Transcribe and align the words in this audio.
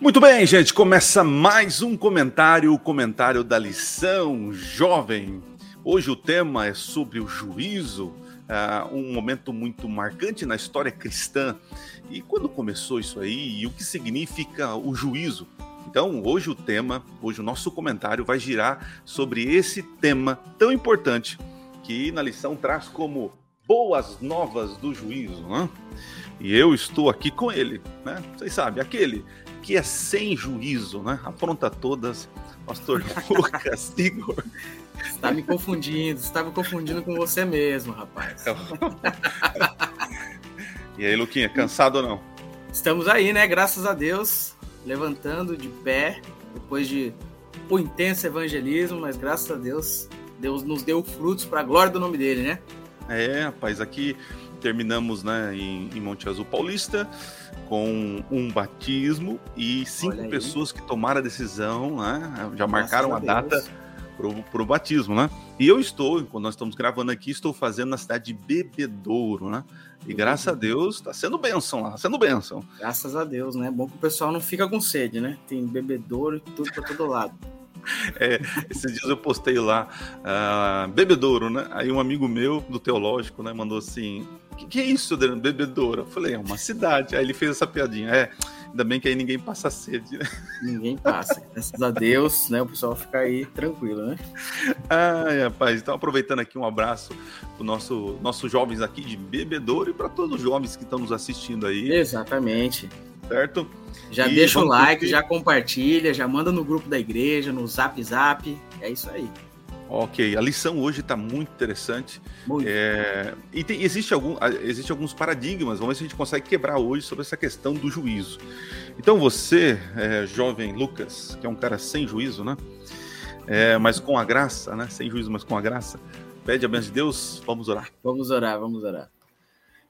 Muito 0.00 0.18
bem, 0.18 0.46
gente, 0.46 0.72
começa 0.72 1.22
mais 1.22 1.82
um 1.82 1.94
comentário, 1.94 2.72
o 2.72 2.78
comentário 2.78 3.44
da 3.44 3.58
lição 3.58 4.50
jovem. 4.50 5.42
Hoje 5.84 6.10
o 6.10 6.16
tema 6.16 6.66
é 6.66 6.72
sobre 6.72 7.20
o 7.20 7.28
juízo, 7.28 8.06
uh, 8.06 8.94
um 8.94 9.12
momento 9.12 9.52
muito 9.52 9.86
marcante 9.86 10.46
na 10.46 10.56
história 10.56 10.90
cristã. 10.90 11.54
E 12.08 12.22
quando 12.22 12.48
começou 12.48 12.98
isso 12.98 13.20
aí, 13.20 13.60
e 13.60 13.66
o 13.66 13.70
que 13.70 13.84
significa 13.84 14.74
o 14.74 14.94
juízo? 14.94 15.46
Então, 15.86 16.22
hoje 16.24 16.48
o 16.48 16.54
tema, 16.54 17.04
hoje 17.20 17.40
o 17.40 17.44
nosso 17.44 17.70
comentário 17.70 18.24
vai 18.24 18.38
girar 18.38 19.02
sobre 19.04 19.54
esse 19.54 19.82
tema 19.82 20.36
tão 20.58 20.72
importante 20.72 21.38
que 21.82 22.10
na 22.10 22.22
lição 22.22 22.56
traz 22.56 22.88
como 22.88 23.32
boas 23.68 24.18
novas 24.18 24.78
do 24.78 24.94
juízo, 24.94 25.46
né? 25.46 25.68
E 26.40 26.56
eu 26.56 26.72
estou 26.72 27.10
aqui 27.10 27.30
com 27.30 27.52
ele, 27.52 27.82
né? 28.02 28.22
Vocês 28.34 28.54
sabem, 28.54 28.82
aquele 28.82 29.22
que 29.62 29.76
é 29.76 29.82
sem 29.82 30.36
juízo, 30.36 31.02
né? 31.02 31.18
Apronta 31.24 31.70
todas, 31.70 32.28
pastor 32.66 33.04
Lucas 33.30 33.92
Igor. 33.96 34.42
Está 35.04 35.32
me 35.32 35.42
confundindo, 35.42 36.20
está 36.20 36.42
me 36.42 36.50
confundindo 36.50 37.02
com 37.02 37.14
você 37.14 37.44
mesmo, 37.44 37.92
rapaz. 37.92 38.44
e 40.98 41.06
aí, 41.06 41.16
Luquinha, 41.16 41.48
cansado 41.48 41.96
ou 41.96 42.02
não? 42.02 42.20
Estamos 42.72 43.08
aí, 43.08 43.32
né? 43.32 43.46
Graças 43.46 43.86
a 43.86 43.94
Deus, 43.94 44.54
levantando 44.84 45.56
de 45.56 45.68
pé, 45.68 46.20
depois 46.54 46.86
de 46.86 47.12
um 47.70 47.78
intenso 47.78 48.26
evangelismo, 48.26 49.00
mas 49.00 49.16
graças 49.16 49.50
a 49.50 49.54
Deus, 49.54 50.08
Deus 50.38 50.62
nos 50.62 50.82
deu 50.82 51.02
frutos 51.02 51.44
para 51.44 51.60
a 51.60 51.62
glória 51.62 51.92
do 51.92 52.00
nome 52.00 52.18
dele, 52.18 52.42
né? 52.42 52.58
É, 53.08 53.42
rapaz, 53.44 53.80
aqui 53.80 54.16
terminamos 54.60 55.22
né, 55.22 55.54
em, 55.54 55.88
em 55.94 56.00
Monte 56.00 56.28
Azul 56.28 56.44
Paulista 56.44 57.08
com 57.68 58.22
um 58.30 58.50
batismo 58.50 59.40
e 59.56 59.84
cinco 59.86 60.28
pessoas 60.28 60.72
que 60.72 60.82
tomaram 60.82 61.20
a 61.20 61.22
decisão, 61.22 61.96
né, 61.96 62.52
já 62.56 62.66
marcaram 62.66 63.12
a, 63.12 63.16
a 63.16 63.20
data 63.20 63.64
para 64.50 64.62
o 64.62 64.66
batismo, 64.66 65.14
né? 65.14 65.30
E 65.58 65.66
eu 65.66 65.80
estou, 65.80 66.22
quando 66.24 66.44
nós 66.44 66.54
estamos 66.54 66.74
gravando 66.74 67.10
aqui, 67.10 67.30
estou 67.30 67.52
fazendo 67.52 67.90
na 67.90 67.96
cidade 67.96 68.26
de 68.26 68.34
Bebedouro, 68.34 69.48
né? 69.48 69.64
E 70.06 70.14
graças 70.14 70.48
a 70.48 70.54
Deus 70.54 70.96
está 70.96 71.12
sendo 71.12 71.38
bênção 71.38 71.82
lá, 71.82 71.96
sendo 71.96 72.18
bênção. 72.18 72.62
Graças 72.78 73.16
a 73.16 73.24
Deus, 73.24 73.54
né? 73.54 73.70
Bom 73.70 73.86
que 73.86 73.94
o 73.94 73.98
pessoal 73.98 74.32
não 74.32 74.40
fica 74.40 74.68
com 74.68 74.80
sede, 74.80 75.20
né? 75.20 75.38
Tem 75.46 75.66
bebedouro 75.66 76.36
e 76.36 76.40
tudo 76.40 76.72
para 76.72 76.82
todo 76.82 77.06
lado. 77.06 77.34
É, 78.16 78.38
esses 78.68 78.92
dias 78.92 79.08
eu 79.08 79.16
postei 79.16 79.58
lá, 79.58 79.88
uh, 80.18 80.92
bebedouro, 80.92 81.48
né? 81.48 81.66
Aí 81.70 81.90
um 81.90 81.98
amigo 81.98 82.28
meu 82.28 82.60
do 82.68 82.78
teológico, 82.78 83.42
né, 83.42 83.54
mandou 83.54 83.78
assim: 83.78 84.28
que, 84.60 84.66
que 84.66 84.80
é 84.80 84.84
isso, 84.84 85.14
Adriano? 85.14 85.40
Bebedouro? 85.40 86.02
Eu 86.02 86.06
falei, 86.06 86.34
é 86.34 86.38
uma 86.38 86.58
cidade. 86.58 87.16
Aí 87.16 87.24
ele 87.24 87.34
fez 87.34 87.52
essa 87.52 87.66
piadinha. 87.66 88.10
É, 88.10 88.30
ainda 88.68 88.84
bem 88.84 89.00
que 89.00 89.08
aí 89.08 89.14
ninguém 89.14 89.38
passa 89.38 89.70
sede, 89.70 90.18
né? 90.18 90.28
Ninguém 90.62 90.96
passa. 90.96 91.42
Graças 91.52 91.82
a 91.82 91.90
Deus, 91.90 92.48
né? 92.50 92.62
O 92.62 92.66
pessoal 92.66 92.94
fica 92.94 93.18
aí 93.18 93.46
tranquilo, 93.46 94.06
né? 94.06 94.18
Ai, 94.88 95.42
rapaz. 95.44 95.80
Então, 95.80 95.94
aproveitando 95.94 96.40
aqui 96.40 96.58
um 96.58 96.64
abraço 96.64 97.12
para 97.56 97.64
nosso, 97.64 98.18
nossos 98.20 98.50
jovens 98.50 98.80
aqui 98.80 99.02
de 99.02 99.16
Bebedouro 99.16 99.90
e 99.90 99.94
para 99.94 100.08
todos 100.08 100.36
os 100.36 100.42
jovens 100.42 100.76
que 100.76 100.84
estão 100.84 100.98
nos 100.98 101.12
assistindo 101.12 101.66
aí. 101.66 101.92
Exatamente. 101.92 102.88
Certo? 103.28 103.66
Já 104.10 104.26
e 104.26 104.34
deixa 104.34 104.58
o 104.58 104.64
like, 104.64 105.06
já 105.06 105.22
compartilha, 105.22 106.12
já 106.12 106.26
manda 106.26 106.50
no 106.50 106.64
grupo 106.64 106.88
da 106.88 106.98
igreja, 106.98 107.52
no 107.52 107.66
Zap 107.66 108.02
Zap. 108.02 108.58
É 108.80 108.90
isso 108.90 109.08
aí. 109.08 109.28
Ok, 109.92 110.36
a 110.36 110.40
lição 110.40 110.78
hoje 110.78 111.00
está 111.00 111.16
muito 111.16 111.50
interessante. 111.50 112.22
Muito. 112.46 112.64
É, 112.68 113.34
e 113.52 113.64
tem, 113.64 113.82
existe, 113.82 114.14
algum, 114.14 114.36
existe 114.62 114.92
alguns 114.92 115.12
paradigmas, 115.12 115.80
vamos 115.80 115.94
ver 115.94 115.98
se 115.98 116.04
a 116.04 116.06
gente 116.08 116.16
consegue 116.16 116.48
quebrar 116.48 116.78
hoje 116.78 117.04
sobre 117.04 117.22
essa 117.22 117.36
questão 117.36 117.74
do 117.74 117.90
juízo. 117.90 118.38
Então 118.96 119.18
você, 119.18 119.80
é, 119.96 120.26
jovem 120.26 120.72
Lucas, 120.72 121.36
que 121.40 121.44
é 121.44 121.50
um 121.50 121.56
cara 121.56 121.76
sem 121.76 122.06
juízo, 122.06 122.44
né? 122.44 122.56
É, 123.48 123.78
mas 123.78 123.98
com 123.98 124.16
a 124.16 124.24
graça, 124.24 124.76
né? 124.76 124.86
Sem 124.88 125.10
juízo, 125.10 125.28
mas 125.28 125.42
com 125.42 125.56
a 125.56 125.60
graça. 125.60 125.98
Pede 126.44 126.64
a 126.64 126.68
bênção 126.68 126.86
de 126.86 126.94
Deus, 126.94 127.42
vamos 127.44 127.68
orar. 127.68 127.88
Vamos 128.02 128.30
orar, 128.30 128.60
vamos 128.60 128.84
orar. 128.84 129.10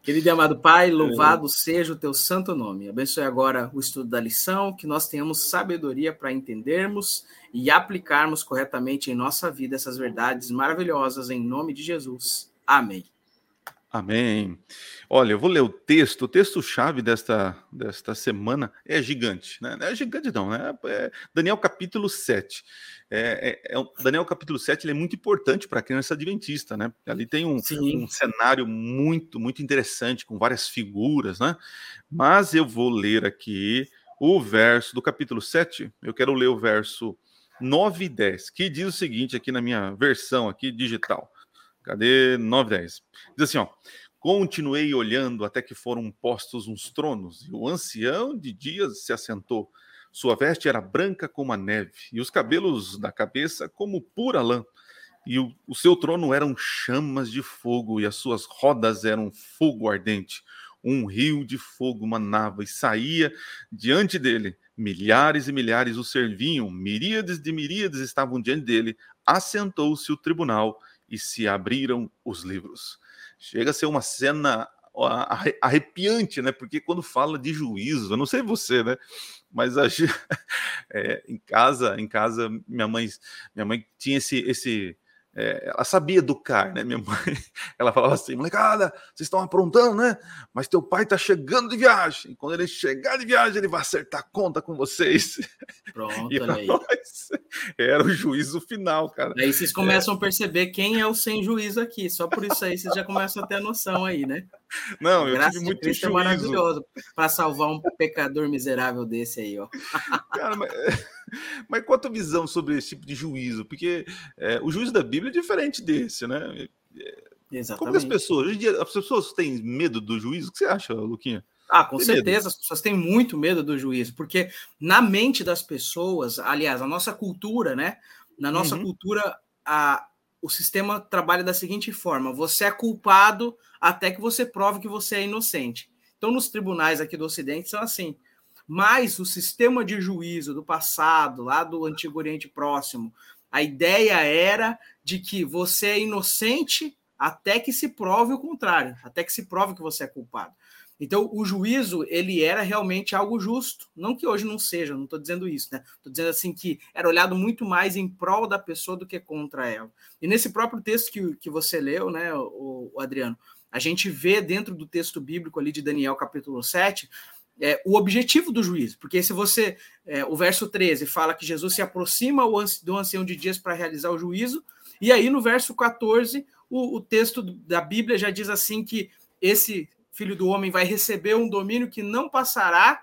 Querido 0.03 0.28
e 0.28 0.31
amado 0.31 0.59
Pai, 0.59 0.91
louvado 0.91 1.47
seja 1.47 1.93
o 1.93 1.97
teu 1.97 2.15
santo 2.15 2.55
nome. 2.55 2.88
Abençoe 2.88 3.22
agora 3.22 3.71
o 3.75 3.78
estudo 3.78 4.09
da 4.09 4.19
lição, 4.19 4.75
que 4.75 4.87
nós 4.87 5.06
tenhamos 5.06 5.50
sabedoria 5.50 6.11
para 6.11 6.33
entendermos 6.33 7.27
e 7.53 7.71
aplicarmos 7.71 8.43
corretamente 8.43 9.10
em 9.10 9.15
nossa 9.15 9.50
vida 9.50 9.77
essas 9.77 9.99
verdades 9.99 10.50
maravilhosas, 10.50 11.28
em 11.28 11.39
nome 11.39 11.75
de 11.75 11.83
Jesus. 11.83 12.50
Amém. 12.66 13.05
Amém. 13.93 14.56
Olha, 15.09 15.33
eu 15.33 15.39
vou 15.39 15.50
ler 15.50 15.60
o 15.60 15.69
texto. 15.69 16.22
O 16.22 16.28
texto-chave 16.28 17.03
desta, 17.03 17.59
desta 17.71 18.15
semana 18.15 18.72
é 18.87 19.03
gigante, 19.03 19.60
né? 19.60 19.77
Não 19.78 19.87
é 19.87 19.94
gigante, 19.94 20.33
não, 20.33 20.49
né? 20.49 20.78
É 20.84 21.10
Daniel 21.34 21.59
capítulo 21.59 22.09
7. 22.09 22.65
É, 23.12 23.60
é, 23.66 23.76
é, 23.76 23.84
Daniel 24.04 24.25
capítulo 24.25 24.56
7 24.56 24.84
ele 24.84 24.93
é 24.93 24.94
muito 24.94 25.16
importante 25.16 25.66
para 25.66 25.81
a 25.81 25.82
criança 25.82 26.15
adventista, 26.15 26.76
né? 26.76 26.93
Ali 27.04 27.26
tem 27.26 27.44
um, 27.44 27.56
um, 27.56 28.06
cenário 28.06 28.66
muito, 28.69 29.41
muito 29.41 29.60
interessante, 29.60 30.25
com 30.25 30.38
várias 30.38 30.69
figuras, 30.69 31.41
né? 31.41 31.56
Mas 32.09 32.54
eu 32.54 32.65
vou 32.65 32.88
ler 32.88 33.25
aqui 33.25 33.88
o 34.21 34.41
verso 34.41 34.94
do 34.94 35.03
capítulo 35.03 35.43
7. 35.43 35.93
Eu 36.00 36.15
quero 36.15 36.32
ler 36.34 36.47
o 36.47 36.59
verso 36.59 37.19
9 37.60 38.04
e 38.04 38.09
10, 38.09 38.50
que 38.50 38.71
diz 38.71 38.87
o 38.87 38.93
seguinte 38.93 39.34
aqui 39.34 39.50
na 39.50 39.60
minha 39.60 39.91
versão 39.97 40.48
aqui 40.48 40.71
digital. 40.71 41.32
Cadê 41.82 42.37
9 42.38 42.75
e 42.75 42.78
10? 42.78 43.03
Diz 43.37 43.48
assim, 43.48 43.59
ó. 43.59 43.69
Continuei 44.21 44.92
olhando 44.92 45.47
até 45.47 45.62
que 45.62 45.75
foram 45.75 46.12
postos 46.12 46.69
uns 46.69 46.91
tronos, 46.91 47.48
e 47.48 47.53
o 47.53 47.66
ancião 47.66 48.37
de 48.37 48.53
dias 48.53 49.03
se 49.03 49.15
assentou. 49.15 49.71
Sua 50.12 50.34
veste 50.34 50.69
era 50.69 50.81
branca 50.81 51.28
como 51.28 51.53
a 51.53 51.56
neve, 51.56 51.93
e 52.12 52.21
os 52.21 52.31
cabelos 52.31 52.98
da 52.98 53.12
cabeça 53.12 53.69
como 53.69 54.00
pura 54.00 54.43
lã. 54.43 54.65
E 55.26 55.38
o, 55.38 55.54
o 55.66 55.75
seu 55.75 55.94
trono 55.94 56.32
eram 56.32 56.56
chamas 56.56 57.31
de 57.31 57.43
fogo, 57.43 58.00
e 58.00 58.06
as 58.06 58.16
suas 58.16 58.44
rodas 58.44 59.04
eram 59.04 59.31
fogo 59.31 59.88
ardente. 59.88 60.43
Um 60.82 61.04
rio 61.04 61.44
de 61.44 61.59
fogo 61.59 62.06
manava 62.06 62.65
e 62.65 62.66
saía 62.66 63.32
diante 63.71 64.19
dele. 64.19 64.56
Milhares 64.76 65.47
e 65.47 65.53
milhares 65.53 65.97
o 65.98 66.04
serviam, 66.04 66.71
miríades 66.71 67.38
de 67.38 67.53
miríades 67.53 68.00
estavam 68.00 68.41
diante 68.41 68.65
dele. 68.65 68.97
Assentou-se 69.27 70.10
o 70.10 70.16
tribunal 70.16 70.81
e 71.09 71.19
se 71.19 71.47
abriram 71.47 72.10
os 72.25 72.42
livros. 72.44 72.98
Chega 73.38 73.71
a 73.71 73.75
ser 73.75 73.87
uma 73.87 74.00
cena 74.00 74.66
arrepiante, 75.60 76.42
né? 76.42 76.50
Porque 76.50 76.81
quando 76.81 77.03
fala 77.03 77.38
de 77.38 77.53
juízo, 77.53 78.12
eu 78.12 78.16
não 78.16 78.27
sei 78.27 78.42
você, 78.42 78.82
né? 78.82 78.97
Mas 79.50 79.77
a, 79.77 79.87
é, 80.93 81.22
em 81.28 81.38
casa, 81.38 81.97
em 81.99 82.06
casa, 82.06 82.49
minha 82.66 82.87
mãe, 82.87 83.09
minha 83.55 83.65
mãe 83.65 83.84
tinha 83.99 84.19
esse, 84.19 84.38
esse 84.38 84.97
é, 85.34 85.71
ela 85.72 85.84
sabia 85.84 86.19
educar, 86.19 86.72
né? 86.75 86.83
Minha 86.83 86.99
mãe, 87.03 87.37
ela 87.78 87.93
falava 87.93 88.15
assim, 88.15 88.34
molecada, 88.34 88.93
vocês 89.15 89.27
estão 89.27 89.41
aprontando, 89.41 89.97
né? 89.97 90.16
Mas 90.53 90.69
teu 90.69 90.83
pai 90.83 91.06
tá 91.06 91.16
chegando 91.16 91.69
de 91.69 91.77
viagem. 91.77 92.34
Quando 92.34 92.55
ele 92.55 92.66
chegar 92.66 93.16
de 93.16 93.27
viagem, 93.27 93.59
ele 93.59 93.69
vai 93.69 93.81
acertar 93.81 94.28
conta 94.33 94.60
com 94.60 94.75
vocês. 94.75 95.37
Pronto, 95.94 96.33
e 96.33 96.41
olha 96.41 96.55
aí. 96.55 96.66
Nós, 96.66 97.19
era 97.78 98.04
o 98.04 98.10
juízo 98.10 98.60
final, 98.60 99.10
cara. 99.10 99.34
Aí 99.38 99.53
vocês 99.53 99.72
começam 99.72 100.15
é. 100.15 100.16
a 100.16 100.21
perceber 100.21 100.66
quem 100.69 101.00
é 101.00 101.06
o 101.06 101.15
sem 101.15 101.43
juízo 101.43 101.81
aqui. 101.81 102.09
Só 102.09 102.26
por 102.26 102.44
isso 102.44 102.65
aí 102.65 102.76
vocês 102.76 102.94
já 102.94 103.04
começam 103.04 103.43
a 103.43 103.47
ter 103.47 103.56
a 103.56 103.60
noção 103.60 104.04
aí, 104.04 104.26
né? 104.26 104.47
Não, 105.00 105.28
eu 105.28 105.34
Graças 105.34 105.54
tive 105.54 105.65
muito 105.65 105.81
Cristo 105.81 106.06
é 106.06 106.09
juízo. 106.09 106.21
é 106.21 106.25
maravilhoso 106.25 106.84
para 107.15 107.28
salvar 107.28 107.69
um 107.69 107.81
pecador 107.98 108.48
miserável 108.48 109.04
desse 109.04 109.41
aí, 109.41 109.59
ó. 109.59 109.69
Cara, 110.32 110.56
mas, 110.56 110.71
mas 111.69 111.84
qual 111.84 111.97
a 111.97 112.00
tua 112.00 112.10
visão 112.10 112.47
sobre 112.47 112.76
esse 112.76 112.91
tipo 112.91 113.06
de 113.06 113.15
juízo? 113.15 113.65
Porque 113.65 114.04
é, 114.38 114.60
o 114.62 114.71
juízo 114.71 114.92
da 114.92 115.03
Bíblia 115.03 115.31
é 115.31 115.41
diferente 115.41 115.82
desse, 115.82 116.27
né? 116.27 116.69
Exatamente. 117.53 117.78
Como 117.78 117.97
as 117.97 118.04
pessoas, 118.04 118.47
hoje 118.47 118.56
em 118.56 118.59
dia, 118.60 118.82
as 118.82 118.92
pessoas 118.92 119.33
têm 119.33 119.60
medo 119.62 120.01
do 120.01 120.18
juízo? 120.21 120.48
O 120.48 120.53
que 120.53 120.59
você 120.59 120.66
acha, 120.66 120.95
Luquinha? 120.95 121.45
Ah, 121.71 121.84
com 121.84 121.99
Tem 121.99 122.07
certeza, 122.07 122.39
medo. 122.39 122.49
as 122.49 122.57
pessoas 122.57 122.81
têm 122.81 122.95
muito 122.95 123.39
medo 123.39 123.63
do 123.63 123.78
juízo, 123.78 124.15
porque 124.15 124.51
na 124.81 125.01
mente 125.01 125.45
das 125.45 125.63
pessoas, 125.63 126.39
aliás, 126.41 126.83
a 126.83 126.87
nossa 126.87 127.13
cultura, 127.13 127.77
né? 127.77 127.99
Na 128.37 128.51
nossa 128.51 128.75
uhum. 128.75 128.83
cultura, 128.83 129.39
a, 129.65 130.05
o 130.43 130.49
sistema 130.49 130.99
trabalha 130.99 131.45
da 131.45 131.55
seguinte 131.55 131.93
forma: 131.93 132.33
você 132.33 132.65
é 132.65 132.72
culpado 132.72 133.57
até 133.81 134.11
que 134.11 134.21
você 134.21 134.45
prove 134.45 134.81
que 134.81 134.89
você 134.89 135.17
é 135.17 135.25
inocente. 135.25 135.89
Então, 136.19 136.33
nos 136.33 136.49
tribunais 136.49 137.01
aqui 137.01 137.17
do 137.17 137.25
Ocidente 137.25 137.69
são 137.69 137.81
assim. 137.81 138.17
Mas 138.67 139.19
o 139.19 139.25
sistema 139.25 139.84
de 139.84 140.01
juízo 140.01 140.53
do 140.55 140.63
passado, 140.63 141.43
lá 141.43 141.65
do 141.65 141.87
Antigo 141.87 142.19
Oriente 142.19 142.47
Próximo, 142.47 143.13
a 143.51 143.63
ideia 143.63 144.21
era 144.21 144.78
de 145.03 145.19
que 145.19 145.45
você 145.45 145.87
é 145.87 146.01
inocente 146.01 146.97
até 147.19 147.59
que 147.59 147.72
se 147.72 147.89
prove 147.89 148.33
o 148.33 148.39
contrário, 148.39 148.97
até 149.03 149.25
que 149.25 149.33
se 149.33 149.47
prove 149.47 149.75
que 149.75 149.83
você 149.83 150.05
é 150.05 150.07
culpado. 150.07 150.55
Então, 151.00 151.30
o 151.32 151.47
juízo, 151.47 152.04
ele 152.08 152.42
era 152.42 152.60
realmente 152.60 153.16
algo 153.16 153.41
justo. 153.41 153.88
Não 153.97 154.14
que 154.14 154.26
hoje 154.26 154.44
não 154.44 154.58
seja, 154.58 154.94
não 154.94 155.04
estou 155.04 155.18
dizendo 155.18 155.48
isso, 155.48 155.68
né? 155.72 155.82
Estou 155.97 156.12
dizendo 156.12 156.28
assim 156.28 156.52
que 156.52 156.78
era 156.92 157.08
olhado 157.08 157.34
muito 157.34 157.64
mais 157.64 157.97
em 157.97 158.06
prol 158.06 158.47
da 158.47 158.58
pessoa 158.58 158.98
do 158.98 159.06
que 159.06 159.18
contra 159.18 159.66
ela. 159.66 159.91
E 160.20 160.28
nesse 160.28 160.50
próprio 160.50 160.82
texto 160.82 161.10
que, 161.10 161.36
que 161.36 161.48
você 161.48 161.80
leu, 161.80 162.10
né, 162.10 162.34
o, 162.34 162.91
o 162.94 163.00
Adriano, 163.00 163.38
a 163.72 163.78
gente 163.78 164.10
vê 164.10 164.42
dentro 164.42 164.74
do 164.74 164.86
texto 164.86 165.20
bíblico 165.20 165.58
ali 165.58 165.72
de 165.72 165.80
Daniel, 165.80 166.14
capítulo 166.16 166.62
7, 166.62 167.08
é, 167.58 167.80
o 167.86 167.97
objetivo 167.97 168.52
do 168.52 168.62
juízo. 168.62 168.98
Porque 168.98 169.22
se 169.22 169.32
você. 169.32 169.78
É, 170.06 170.24
o 170.24 170.36
verso 170.36 170.68
13 170.68 171.06
fala 171.06 171.34
que 171.34 171.47
Jesus 171.47 171.74
se 171.74 171.82
aproxima 171.82 172.44
do 172.82 172.97
ancião 172.97 173.24
de 173.24 173.36
dias 173.36 173.56
para 173.56 173.74
realizar 173.74 174.10
o 174.10 174.18
juízo, 174.18 174.62
e 175.00 175.12
aí 175.12 175.30
no 175.30 175.41
verso 175.41 175.74
14, 175.74 176.47
o, 176.68 176.97
o 176.97 177.00
texto 177.00 177.42
da 177.42 177.80
Bíblia 177.80 178.18
já 178.18 178.30
diz 178.30 178.48
assim 178.48 178.84
que 178.84 179.10
esse 179.41 179.88
filho 180.21 180.37
do 180.37 180.49
homem 180.49 180.71
vai 180.71 180.84
receber 180.84 181.34
um 181.34 181.49
domínio 181.49 181.89
que 181.89 182.03
não 182.03 182.28
passará, 182.28 183.03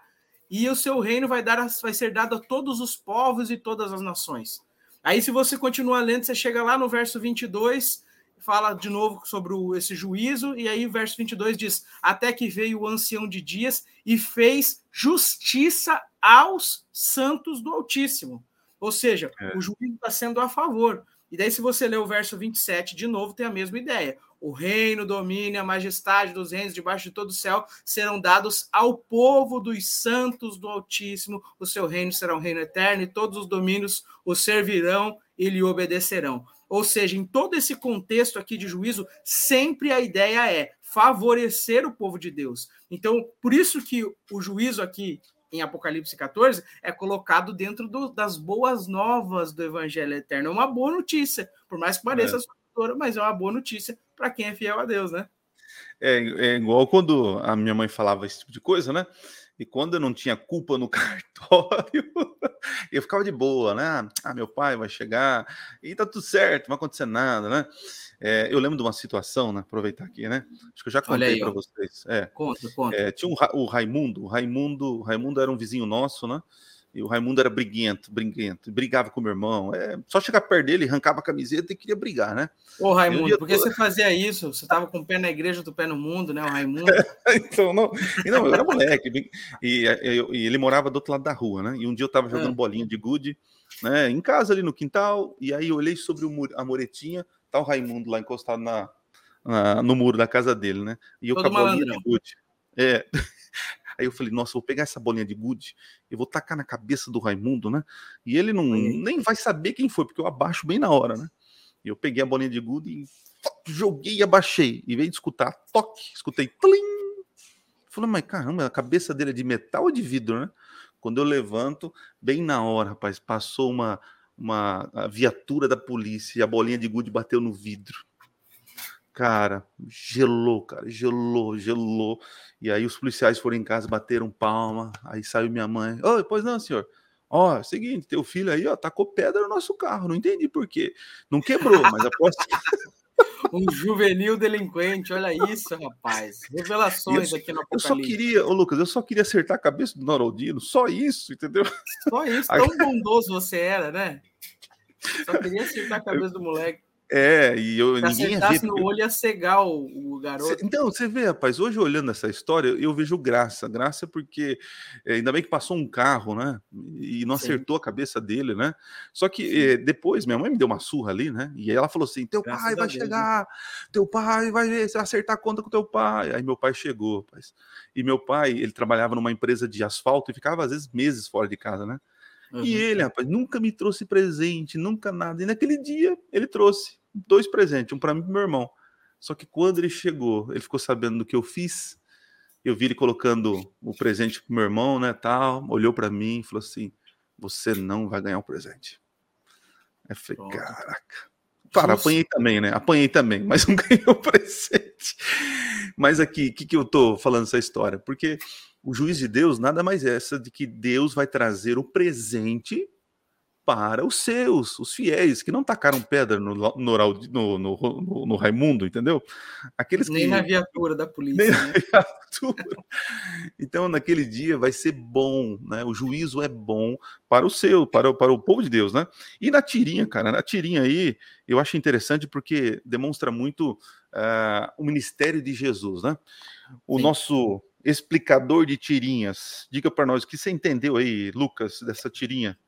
e 0.52 0.70
o 0.70 0.76
seu 0.76 1.00
reino 1.00 1.28
vai, 1.28 1.42
dar, 1.42 1.68
vai 1.82 1.92
ser 1.92 2.14
dado 2.14 2.36
a 2.36 2.40
todos 2.40 2.80
os 2.80 2.96
povos 2.96 3.50
e 3.50 3.58
todas 3.58 3.92
as 3.92 4.02
nações. 4.02 4.62
Aí, 5.04 5.20
se 5.20 5.32
você 5.32 5.58
continuar 5.58 6.02
lendo, 6.02 6.26
você 6.26 6.36
chega 6.36 6.62
lá 6.62 6.78
no 6.78 6.88
verso 6.88 7.20
22, 7.20 8.04
fala 8.38 8.74
de 8.74 8.88
novo 8.88 9.26
sobre 9.26 9.52
o, 9.52 9.76
esse 9.76 9.96
juízo, 9.96 10.56
e 10.56 10.70
aí 10.70 10.86
o 10.86 10.92
verso 10.92 11.18
22 11.18 11.58
diz: 11.58 11.86
Até 12.04 12.32
que 12.32 12.50
veio 12.50 12.82
o 12.82 12.88
ancião 12.88 13.28
de 13.28 13.42
dias 13.42 13.84
e 14.06 14.16
fez 14.20 14.84
justiça 14.92 16.00
aos 16.22 16.86
santos 16.94 17.64
do 17.64 17.74
Altíssimo. 17.74 18.46
Ou 18.80 18.92
seja, 18.92 19.32
é. 19.42 19.58
o 19.58 19.62
juízo 19.62 19.96
está 19.96 20.12
sendo 20.12 20.40
a 20.40 20.48
favor. 20.48 21.04
E 21.32 21.36
daí, 21.36 21.50
se 21.50 21.62
você 21.62 21.88
ler 21.88 21.98
o 21.98 22.06
verso 22.06 22.38
27 22.38 22.96
de 22.96 23.08
novo, 23.08 23.34
tem 23.34 23.46
a 23.48 23.52
mesma 23.52 23.80
ideia. 23.80 24.18
O 24.40 24.52
reino, 24.52 25.04
o 25.04 25.06
domínio, 25.06 25.60
a 25.60 25.64
majestade 25.64 26.34
dos 26.34 26.52
reinos 26.52 26.74
debaixo 26.74 27.06
de 27.06 27.12
todo 27.12 27.30
o 27.30 27.34
céu 27.34 27.66
serão 27.84 28.20
dados 28.20 28.68
ao 28.72 28.98
povo 28.98 29.60
dos 29.60 29.90
santos 29.90 30.58
do 30.58 30.68
Altíssimo. 30.68 31.42
O 31.60 31.66
seu 31.66 31.88
reino 31.88 32.12
será 32.12 32.36
um 32.36 32.40
reino 32.40 32.60
eterno 32.60 33.04
e 33.04 33.08
todos 33.08 33.38
os 33.38 33.48
domínios 33.48 34.04
o 34.24 34.36
servirão 34.36 35.18
e 35.38 35.50
lhe 35.50 35.64
obedecerão. 35.64 36.46
Ou 36.70 36.84
seja, 36.84 37.18
em 37.18 37.26
todo 37.26 37.56
esse 37.56 37.76
contexto 37.76 38.38
aqui 38.38 38.58
de 38.58 38.68
juízo, 38.68 39.08
sempre 39.24 39.92
a 39.92 40.00
ideia 40.00 40.52
é 40.52 40.74
favorecer 40.82 41.86
o 41.86 41.94
povo 41.94 42.20
de 42.20 42.30
Deus. 42.30 42.70
Então, 42.92 43.26
por 43.42 43.54
isso 43.54 43.84
que 43.84 44.04
o 44.04 44.42
juízo 44.42 44.82
aqui 44.82 45.22
em 45.52 45.62
Apocalipse 45.62 46.16
14 46.16 46.64
é 46.82 46.92
colocado 46.92 47.54
dentro 47.54 47.88
do, 47.88 48.10
das 48.10 48.38
boas 48.38 48.88
novas 48.88 49.54
do 49.54 49.64
Evangelho 49.64 50.14
Eterno. 50.14 50.50
É 50.50 50.52
uma 50.52 50.68
boa 50.68 50.92
notícia, 50.92 51.50
por 51.70 51.78
mais 51.80 51.98
que 51.98 52.04
pareça 52.04 52.36
é. 52.36 52.38
assustadora, 52.38 52.96
mas 52.96 53.18
é 53.18 53.22
uma 53.22 53.34
boa 53.34 53.52
notícia 53.52 53.98
para 54.18 54.32
quem 54.32 54.48
é 54.48 54.56
fiel 54.56 54.80
a 54.80 54.86
Deus, 54.86 55.12
né? 55.12 55.30
É, 56.02 56.18
é 56.18 56.56
igual 56.56 56.86
quando 56.88 57.40
a 57.44 57.56
minha 57.56 57.74
mãe 57.74 57.88
falava 57.88 58.26
esse 58.26 58.40
tipo 58.40 58.52
de 58.52 58.60
coisa, 58.60 58.92
né? 58.92 59.06
E 59.60 59.66
quando 59.66 59.96
eu 59.96 60.00
não 60.00 60.14
tinha 60.14 60.36
culpa 60.36 60.78
no 60.78 60.88
cartório, 60.90 62.12
eu 62.92 63.02
ficava 63.02 63.24
de 63.24 63.32
boa, 63.32 63.74
né? 63.74 64.10
Ah, 64.24 64.34
meu 64.34 64.48
pai 64.48 64.76
vai 64.76 64.90
chegar 64.90 65.48
e 65.82 65.96
tá 65.96 66.06
tudo 66.06 66.22
certo, 66.22 66.64
não 66.64 66.76
vai 66.76 66.78
acontecer 66.78 67.06
nada, 67.06 67.50
né? 67.50 67.66
É, 68.20 68.48
eu 68.52 68.60
lembro 68.60 68.78
de 68.78 68.84
uma 68.84 68.94
situação, 68.94 69.54
né? 69.54 69.62
Aproveitar 69.62 70.06
aqui, 70.06 70.28
né? 70.28 70.46
Acho 70.74 70.84
que 70.84 70.90
eu 70.90 70.94
já 70.94 71.02
contei 71.02 71.40
para 71.40 71.52
vocês. 71.52 72.04
É, 72.08 72.26
conta, 72.28 72.70
conta. 72.76 72.96
É, 72.96 73.12
tinha 73.12 73.30
um, 73.30 73.36
o 73.54 73.66
Raimundo, 73.66 74.24
o 74.24 74.28
Raimundo, 74.28 75.00
o 75.00 75.02
Raimundo 75.02 75.42
era 75.42 75.52
um 75.52 75.58
vizinho 75.58 75.86
nosso, 75.86 76.28
né? 76.28 76.42
E 76.98 77.04
o 77.04 77.06
Raimundo 77.06 77.40
era 77.40 77.48
briguento, 77.48 78.12
briguento, 78.12 78.72
brigava 78.72 79.12
com 79.12 79.20
o 79.20 79.24
meu 79.24 79.32
irmão. 79.32 79.72
É, 79.72 80.00
só 80.08 80.20
chegar 80.20 80.42
perto 80.42 80.66
dele, 80.66 80.90
arrancava 80.90 81.20
a 81.20 81.22
camiseta 81.22 81.72
e 81.72 81.76
queria 81.76 81.96
brigar, 81.96 82.34
né? 82.34 82.50
Ô, 82.80 82.92
Raimundo, 82.92 83.38
por 83.38 83.48
que 83.48 83.56
você 83.56 83.72
fazia 83.72 84.12
isso? 84.12 84.52
Você 84.52 84.66
tava 84.66 84.88
com 84.88 84.98
o 84.98 85.06
pé 85.06 85.20
na 85.20 85.30
igreja, 85.30 85.62
do 85.62 85.72
pé 85.72 85.86
no 85.86 85.96
mundo, 85.96 86.34
né? 86.34 86.42
O 86.42 86.48
Raimundo. 86.48 86.86
então, 87.36 87.72
não, 87.72 87.92
não, 88.26 88.48
eu 88.48 88.52
era 88.52 88.64
moleque. 88.64 89.30
E, 89.62 89.86
e, 89.86 90.26
e, 90.32 90.46
ele 90.48 90.58
morava 90.58 90.90
do 90.90 90.96
outro 90.96 91.12
lado 91.12 91.24
da 91.24 91.34
rua, 91.34 91.62
né? 91.62 91.78
E 91.78 91.86
um 91.86 91.94
dia 91.94 92.04
eu 92.04 92.12
tava 92.12 92.30
jogando 92.30 92.50
é. 92.50 92.56
bolinha 92.56 92.88
de 92.88 92.98
gude, 92.98 93.38
né? 93.84 94.10
Em 94.10 94.20
casa 94.20 94.52
ali 94.52 94.64
no 94.64 94.74
quintal, 94.74 95.38
e 95.40 95.54
aí 95.54 95.68
eu 95.68 95.76
olhei 95.76 95.96
sobre 95.96 96.26
o, 96.26 96.32
a 96.56 96.66
muretinha, 96.66 97.24
tá 97.52 97.60
o 97.60 97.64
Raimundo 97.64 98.10
lá 98.10 98.20
encostado 98.20 98.64
na, 98.64 98.90
na, 99.46 99.84
no 99.84 99.96
muro 99.96 100.18
da 100.18 100.26
casa 100.26 100.56
dele, 100.56 100.84
né? 100.84 100.98
E 101.22 101.30
eu 101.30 101.36
Todo 101.36 101.52
com 101.52 101.58
a 101.58 101.62
bolinha 101.62 101.86
de 101.86 102.00
gude. 102.04 102.36
É. 102.76 103.06
Aí 103.98 104.06
eu 104.06 104.12
falei, 104.12 104.32
nossa, 104.32 104.54
vou 104.54 104.62
pegar 104.62 104.84
essa 104.84 105.00
bolinha 105.00 105.26
de 105.26 105.34
gude 105.34 105.76
e 106.10 106.16
vou 106.16 106.26
tacar 106.26 106.58
na 106.58 106.64
cabeça 106.64 107.12
do 107.12 107.20
Raimundo, 107.20 107.70
né? 107.70 107.84
E 108.26 108.38
ele 108.38 108.54
não 108.54 108.64
nem 108.64 109.20
vai 109.22 109.36
saber 109.36 109.74
quem 109.74 109.90
foi, 109.90 110.06
porque 110.06 110.22
eu 110.22 110.28
abaixo 110.28 110.68
bem 110.68 110.78
na 110.78 110.90
hora, 110.90 111.16
né? 111.16 111.28
E 111.84 111.90
eu 111.90 111.96
peguei 111.96 112.22
a 112.22 112.26
bolinha 112.26 112.50
de 112.50 112.60
gude 112.60 112.90
e 112.90 113.06
joguei 113.72 114.18
e 114.18 114.24
abaixei. 114.24 114.84
E 114.86 114.96
veio 114.96 115.10
de 115.10 115.16
escutar, 115.16 115.52
toque, 115.74 116.02
escutei, 116.14 116.48
plim! 116.48 116.98
Falei, 117.90 118.10
mas 118.10 118.22
caramba, 118.24 118.66
a 118.66 118.70
cabeça 118.70 119.14
dele 119.14 119.32
é 119.32 119.34
de 119.34 119.44
metal 119.44 119.84
ou 119.84 119.92
de 119.92 120.02
vidro, 120.02 120.40
né? 120.40 120.50
Quando 121.00 121.20
eu 121.20 121.24
levanto, 121.24 121.94
bem 122.22 122.44
na 122.44 122.64
hora, 122.64 122.90
rapaz, 122.90 123.18
passou 123.18 123.72
uma, 123.72 124.00
uma 124.38 124.92
viatura 125.10 125.68
da 125.68 125.78
polícia 125.78 126.40
e 126.40 126.42
a 126.44 126.48
bolinha 126.48 126.78
de 126.78 126.88
gude 126.88 127.10
bateu 127.10 127.42
no 127.42 127.54
vidro. 127.54 128.06
Cara, 129.18 129.66
gelou, 129.88 130.62
cara, 130.62 130.88
gelou, 130.88 131.58
gelou. 131.58 132.22
E 132.62 132.70
aí 132.70 132.86
os 132.86 133.00
policiais 133.00 133.40
foram 133.40 133.58
em 133.58 133.64
casa, 133.64 133.88
bateram 133.88 134.30
palma. 134.30 134.92
Aí 135.04 135.24
saiu 135.24 135.50
minha 135.50 135.68
mãe. 135.68 136.00
Oi, 136.04 136.24
pois 136.24 136.44
não, 136.44 136.60
senhor. 136.60 136.88
Ó, 137.28 137.56
é 137.56 137.62
o 137.62 137.64
seguinte, 137.64 138.06
teu 138.06 138.24
filho 138.24 138.52
aí, 138.52 138.68
ó, 138.68 138.76
tacou 138.76 139.08
pedra 139.08 139.42
no 139.42 139.50
nosso 139.50 139.74
carro. 139.74 140.08
Não 140.08 140.14
entendi 140.14 140.48
por 140.48 140.68
quê. 140.68 140.94
Não 141.32 141.42
quebrou, 141.42 141.82
mas 141.82 142.06
aposto. 142.06 142.46
um 143.52 143.66
juvenil 143.72 144.38
delinquente, 144.38 145.12
olha 145.12 145.34
isso, 145.52 145.76
rapaz. 145.76 146.42
Revelações 146.56 147.32
eu, 147.32 147.40
aqui 147.40 147.52
no 147.52 147.62
Apocalipse. 147.62 147.90
Eu 147.90 147.96
só 147.96 147.96
queria, 148.00 148.46
ô 148.46 148.54
Lucas, 148.54 148.78
eu 148.78 148.86
só 148.86 149.02
queria 149.02 149.24
acertar 149.24 149.58
a 149.58 149.60
cabeça 149.60 149.98
do 149.98 150.06
Noraldino, 150.06 150.62
só 150.62 150.86
isso, 150.86 151.34
entendeu? 151.34 151.64
Só 152.08 152.24
isso, 152.24 152.50
tão 152.50 152.78
bondoso 152.78 153.34
você 153.34 153.58
era, 153.58 153.92
né? 153.92 154.22
Só 155.26 155.40
queria 155.40 155.64
acertar 155.64 155.98
a 155.98 156.04
cabeça 156.04 156.30
do 156.30 156.40
moleque. 156.40 156.87
É, 157.10 157.56
e 157.58 157.80
eu, 157.80 157.96
Se 157.96 158.02
ninguém 158.02 158.38
ver. 158.38 158.64
no 158.64 158.84
olho 158.84 159.00
ia 159.00 159.10
cegar 159.10 159.66
o, 159.66 160.16
o 160.16 160.20
garoto. 160.20 160.46
Cê, 160.46 160.58
então, 160.62 160.86
você 160.86 161.08
vê, 161.08 161.28
rapaz, 161.28 161.58
hoje 161.58 161.80
olhando 161.80 162.12
essa 162.12 162.28
história, 162.28 162.68
eu 162.68 162.94
vejo 162.94 163.18
graça. 163.18 163.68
Graça 163.70 164.06
porque 164.06 164.60
é, 165.06 165.14
ainda 165.14 165.32
bem 165.32 165.42
que 165.42 165.48
passou 165.48 165.78
um 165.78 165.88
carro, 165.88 166.36
né? 166.36 166.60
E 167.00 167.26
não 167.26 167.38
Sim. 167.38 167.46
acertou 167.46 167.78
a 167.78 167.82
cabeça 167.82 168.20
dele, 168.20 168.54
né? 168.56 168.74
Só 169.14 169.30
que 169.30 169.72
é, 169.72 169.78
depois, 169.78 170.26
minha 170.26 170.38
mãe 170.38 170.52
me 170.52 170.58
deu 170.58 170.68
uma 170.68 170.80
surra 170.80 171.12
ali, 171.12 171.32
né? 171.32 171.54
E 171.56 171.72
ela 171.72 171.88
falou 171.88 172.06
assim: 172.06 172.26
teu 172.26 172.42
Graças 172.42 172.64
pai 172.64 172.76
vai 172.76 172.88
Deus, 172.88 173.02
chegar, 173.02 173.40
né? 173.40 173.46
teu 173.92 174.06
pai 174.06 174.52
vai 174.52 174.68
ver, 174.68 174.90
você 174.90 174.94
vai 174.94 175.04
acertar 175.04 175.38
a 175.38 175.40
conta 175.40 175.64
com 175.64 175.70
teu 175.70 175.86
pai. 175.86 176.36
Aí 176.36 176.44
meu 176.44 176.58
pai 176.58 176.74
chegou, 176.74 177.22
rapaz. 177.22 177.54
E 177.96 178.04
meu 178.04 178.20
pai, 178.20 178.52
ele 178.52 178.74
trabalhava 178.74 179.16
numa 179.16 179.32
empresa 179.32 179.66
de 179.66 179.82
asfalto 179.82 180.30
e 180.30 180.34
ficava 180.34 180.66
às 180.66 180.72
vezes 180.72 180.90
meses 180.92 181.26
fora 181.30 181.48
de 181.48 181.56
casa, 181.56 181.86
né? 181.86 182.00
Uhum. 182.54 182.64
E 182.64 182.76
ele, 182.76 183.04
rapaz, 183.04 183.28
nunca 183.28 183.60
me 183.60 183.72
trouxe 183.72 184.06
presente, 184.06 184.78
nunca 184.78 185.12
nada. 185.12 185.44
E 185.44 185.46
naquele 185.46 185.78
dia 185.78 186.18
ele 186.32 186.48
trouxe 186.48 186.98
dois 187.14 187.48
presentes, 187.48 187.94
um 187.94 188.00
para 188.00 188.14
mim 188.14 188.22
e 188.22 188.24
pro 188.24 188.34
meu 188.34 188.42
irmão. 188.42 188.70
Só 189.20 189.34
que 189.34 189.46
quando 189.46 189.80
ele 189.80 189.90
chegou, 189.90 190.52
ele 190.52 190.60
ficou 190.60 190.80
sabendo 190.80 191.20
do 191.20 191.26
que 191.26 191.36
eu 191.36 191.44
fiz. 191.44 192.00
Eu 192.64 192.76
vi 192.76 192.86
ele 192.86 192.96
colocando 192.96 193.74
o 193.82 193.96
presente 193.96 194.42
pro 194.44 194.54
meu 194.54 194.64
irmão, 194.64 195.00
né, 195.00 195.14
tal, 195.14 195.66
olhou 195.70 195.94
para 195.94 196.10
mim 196.10 196.40
e 196.40 196.44
falou 196.44 196.60
assim: 196.60 196.92
"Você 197.38 197.74
não 197.74 198.10
vai 198.10 198.22
ganhar 198.22 198.38
o 198.38 198.42
um 198.42 198.44
presente". 198.44 199.00
Aí 200.10 200.12
eu 200.12 200.16
falei: 200.16 200.38
Pronto. 200.38 200.58
"Caraca". 200.58 201.38
Claro, 201.74 201.94
apanhei 201.94 202.24
também, 202.24 202.62
né? 202.62 202.72
Apanhei 202.74 203.10
também, 203.10 203.44
mas 203.44 203.66
não 203.68 203.76
ganhei 203.76 204.04
o 204.08 204.16
presente. 204.16 205.16
Mas 205.98 206.20
aqui, 206.20 206.48
o 206.48 206.54
que, 206.54 206.66
que 206.66 206.76
eu 206.76 206.86
tô 206.86 207.18
falando 207.18 207.44
essa 207.44 207.58
história? 207.58 208.00
Porque 208.00 208.38
o 208.88 208.94
juiz 208.94 209.18
de 209.18 209.28
Deus 209.28 209.60
nada 209.60 209.84
mais 209.84 210.06
é 210.06 210.16
essa 210.16 210.40
de 210.40 210.50
que 210.50 210.66
Deus 210.66 211.14
vai 211.14 211.28
trazer 211.28 211.78
o 211.78 211.84
presente 211.84 212.88
para 213.66 214.06
os 214.06 214.16
seus, 214.16 214.80
os 214.80 214.94
fiéis, 214.94 215.44
que 215.44 215.52
não 215.52 215.62
tacaram 215.62 216.00
pedra 216.02 216.40
no, 216.40 216.56
no, 216.56 216.78
no, 216.78 217.58
no, 217.58 218.26
no 218.26 218.36
Raimundo, 218.38 218.86
entendeu? 218.86 219.22
Aqueles 219.78 220.08
Nem 220.08 220.24
que... 220.24 220.28
na 220.30 220.42
viatura 220.42 220.96
da 220.96 221.06
polícia. 221.06 221.44
Nem 221.44 221.52
né? 221.52 221.58
na 221.58 221.74
viatura. 221.92 222.64
Então, 223.60 223.90
naquele 223.90 224.24
dia 224.24 224.58
vai 224.58 224.72
ser 224.72 224.94
bom, 224.94 225.60
né? 225.62 225.84
O 225.84 225.94
juízo 225.94 226.42
é 226.42 226.48
bom 226.48 226.96
para 227.28 227.46
o 227.46 227.50
seu, 227.50 227.86
para, 227.86 228.14
para 228.14 228.32
o 228.32 228.40
povo 228.40 228.64
de 228.64 228.70
Deus, 228.70 228.94
né? 228.94 229.06
E 229.42 229.52
na 229.52 229.62
tirinha, 229.62 230.08
cara, 230.08 230.32
na 230.32 230.42
tirinha 230.42 230.84
aí, 230.84 231.18
eu 231.46 231.60
acho 231.60 231.76
interessante 231.76 232.26
porque 232.26 232.82
demonstra 232.86 233.32
muito 233.32 233.72
uh, 233.72 234.72
o 234.78 234.86
ministério 234.86 235.42
de 235.42 235.54
Jesus, 235.54 236.04
né? 236.04 236.18
O 236.88 236.96
Sim. 236.96 237.04
nosso 237.04 237.62
explicador 237.90 238.66
de 238.66 238.76
tirinhas. 238.76 239.66
Diga 239.72 239.90
para 239.90 240.06
nós 240.06 240.24
o 240.24 240.28
que 240.28 240.38
você 240.38 240.52
entendeu 240.52 240.98
aí, 240.98 241.32
Lucas, 241.32 241.80
dessa 241.80 242.10
tirinha. 242.10 242.60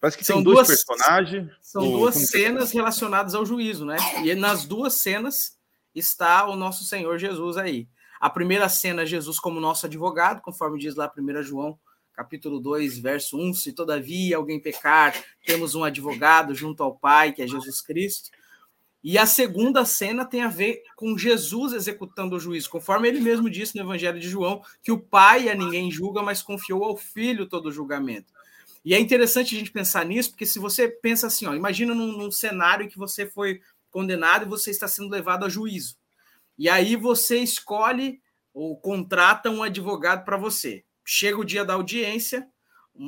Parece 0.00 0.16
que 0.16 0.24
são 0.24 0.36
tem 0.36 0.44
duas 0.44 0.66
personagens. 0.66 1.50
São 1.60 1.84
ou, 1.84 1.98
duas 1.98 2.14
cenas 2.14 2.72
relacionadas 2.72 3.34
ao 3.34 3.44
juízo, 3.44 3.84
né? 3.84 3.96
E 4.24 4.34
nas 4.34 4.64
duas 4.64 4.94
cenas 4.94 5.58
está 5.94 6.46
o 6.46 6.56
nosso 6.56 6.84
Senhor 6.84 7.18
Jesus 7.18 7.58
aí. 7.58 7.88
A 8.18 8.30
primeira 8.30 8.68
cena, 8.70 9.04
Jesus 9.04 9.38
como 9.38 9.60
nosso 9.60 9.84
advogado, 9.84 10.40
conforme 10.40 10.78
diz 10.78 10.94
lá 10.94 11.12
1 11.14 11.42
João, 11.42 11.78
capítulo 12.14 12.58
2, 12.58 12.98
verso 12.98 13.36
1, 13.38 13.52
se 13.52 13.72
todavia 13.72 14.38
alguém 14.38 14.58
pecar, 14.58 15.14
temos 15.44 15.74
um 15.74 15.84
advogado 15.84 16.54
junto 16.54 16.82
ao 16.82 16.96
Pai, 16.96 17.32
que 17.32 17.42
é 17.42 17.46
Jesus 17.46 17.82
Cristo. 17.82 18.30
E 19.02 19.16
a 19.16 19.26
segunda 19.26 19.84
cena 19.84 20.24
tem 20.24 20.42
a 20.42 20.48
ver 20.48 20.82
com 20.96 21.16
Jesus 21.16 21.72
executando 21.72 22.36
o 22.36 22.40
juízo, 22.40 22.68
conforme 22.68 23.08
ele 23.08 23.20
mesmo 23.20 23.48
disse 23.48 23.76
no 23.76 23.82
Evangelho 23.82 24.18
de 24.18 24.28
João, 24.28 24.62
que 24.82 24.90
o 24.90 24.98
Pai 24.98 25.48
a 25.48 25.54
ninguém 25.54 25.90
julga, 25.90 26.22
mas 26.22 26.42
confiou 26.42 26.84
ao 26.84 26.96
Filho 26.96 27.46
todo 27.46 27.66
o 27.66 27.72
julgamento. 27.72 28.32
E 28.84 28.94
é 28.94 28.98
interessante 28.98 29.54
a 29.54 29.58
gente 29.58 29.70
pensar 29.70 30.04
nisso, 30.04 30.30
porque 30.30 30.46
se 30.46 30.58
você 30.58 30.88
pensa 30.88 31.26
assim, 31.26 31.46
ó, 31.46 31.54
imagina 31.54 31.94
num, 31.94 32.16
num 32.16 32.30
cenário 32.30 32.86
em 32.86 32.88
que 32.88 32.98
você 32.98 33.26
foi 33.26 33.60
condenado 33.90 34.44
e 34.44 34.48
você 34.48 34.70
está 34.70 34.88
sendo 34.88 35.10
levado 35.10 35.44
a 35.44 35.48
juízo. 35.48 35.96
E 36.56 36.68
aí 36.68 36.96
você 36.96 37.38
escolhe 37.38 38.20
ou 38.52 38.76
contrata 38.76 39.50
um 39.50 39.62
advogado 39.62 40.24
para 40.24 40.36
você. 40.36 40.84
chega 41.04 41.38
o 41.38 41.44
dia 41.44 41.64
da 41.64 41.74
audiência, 41.74 42.48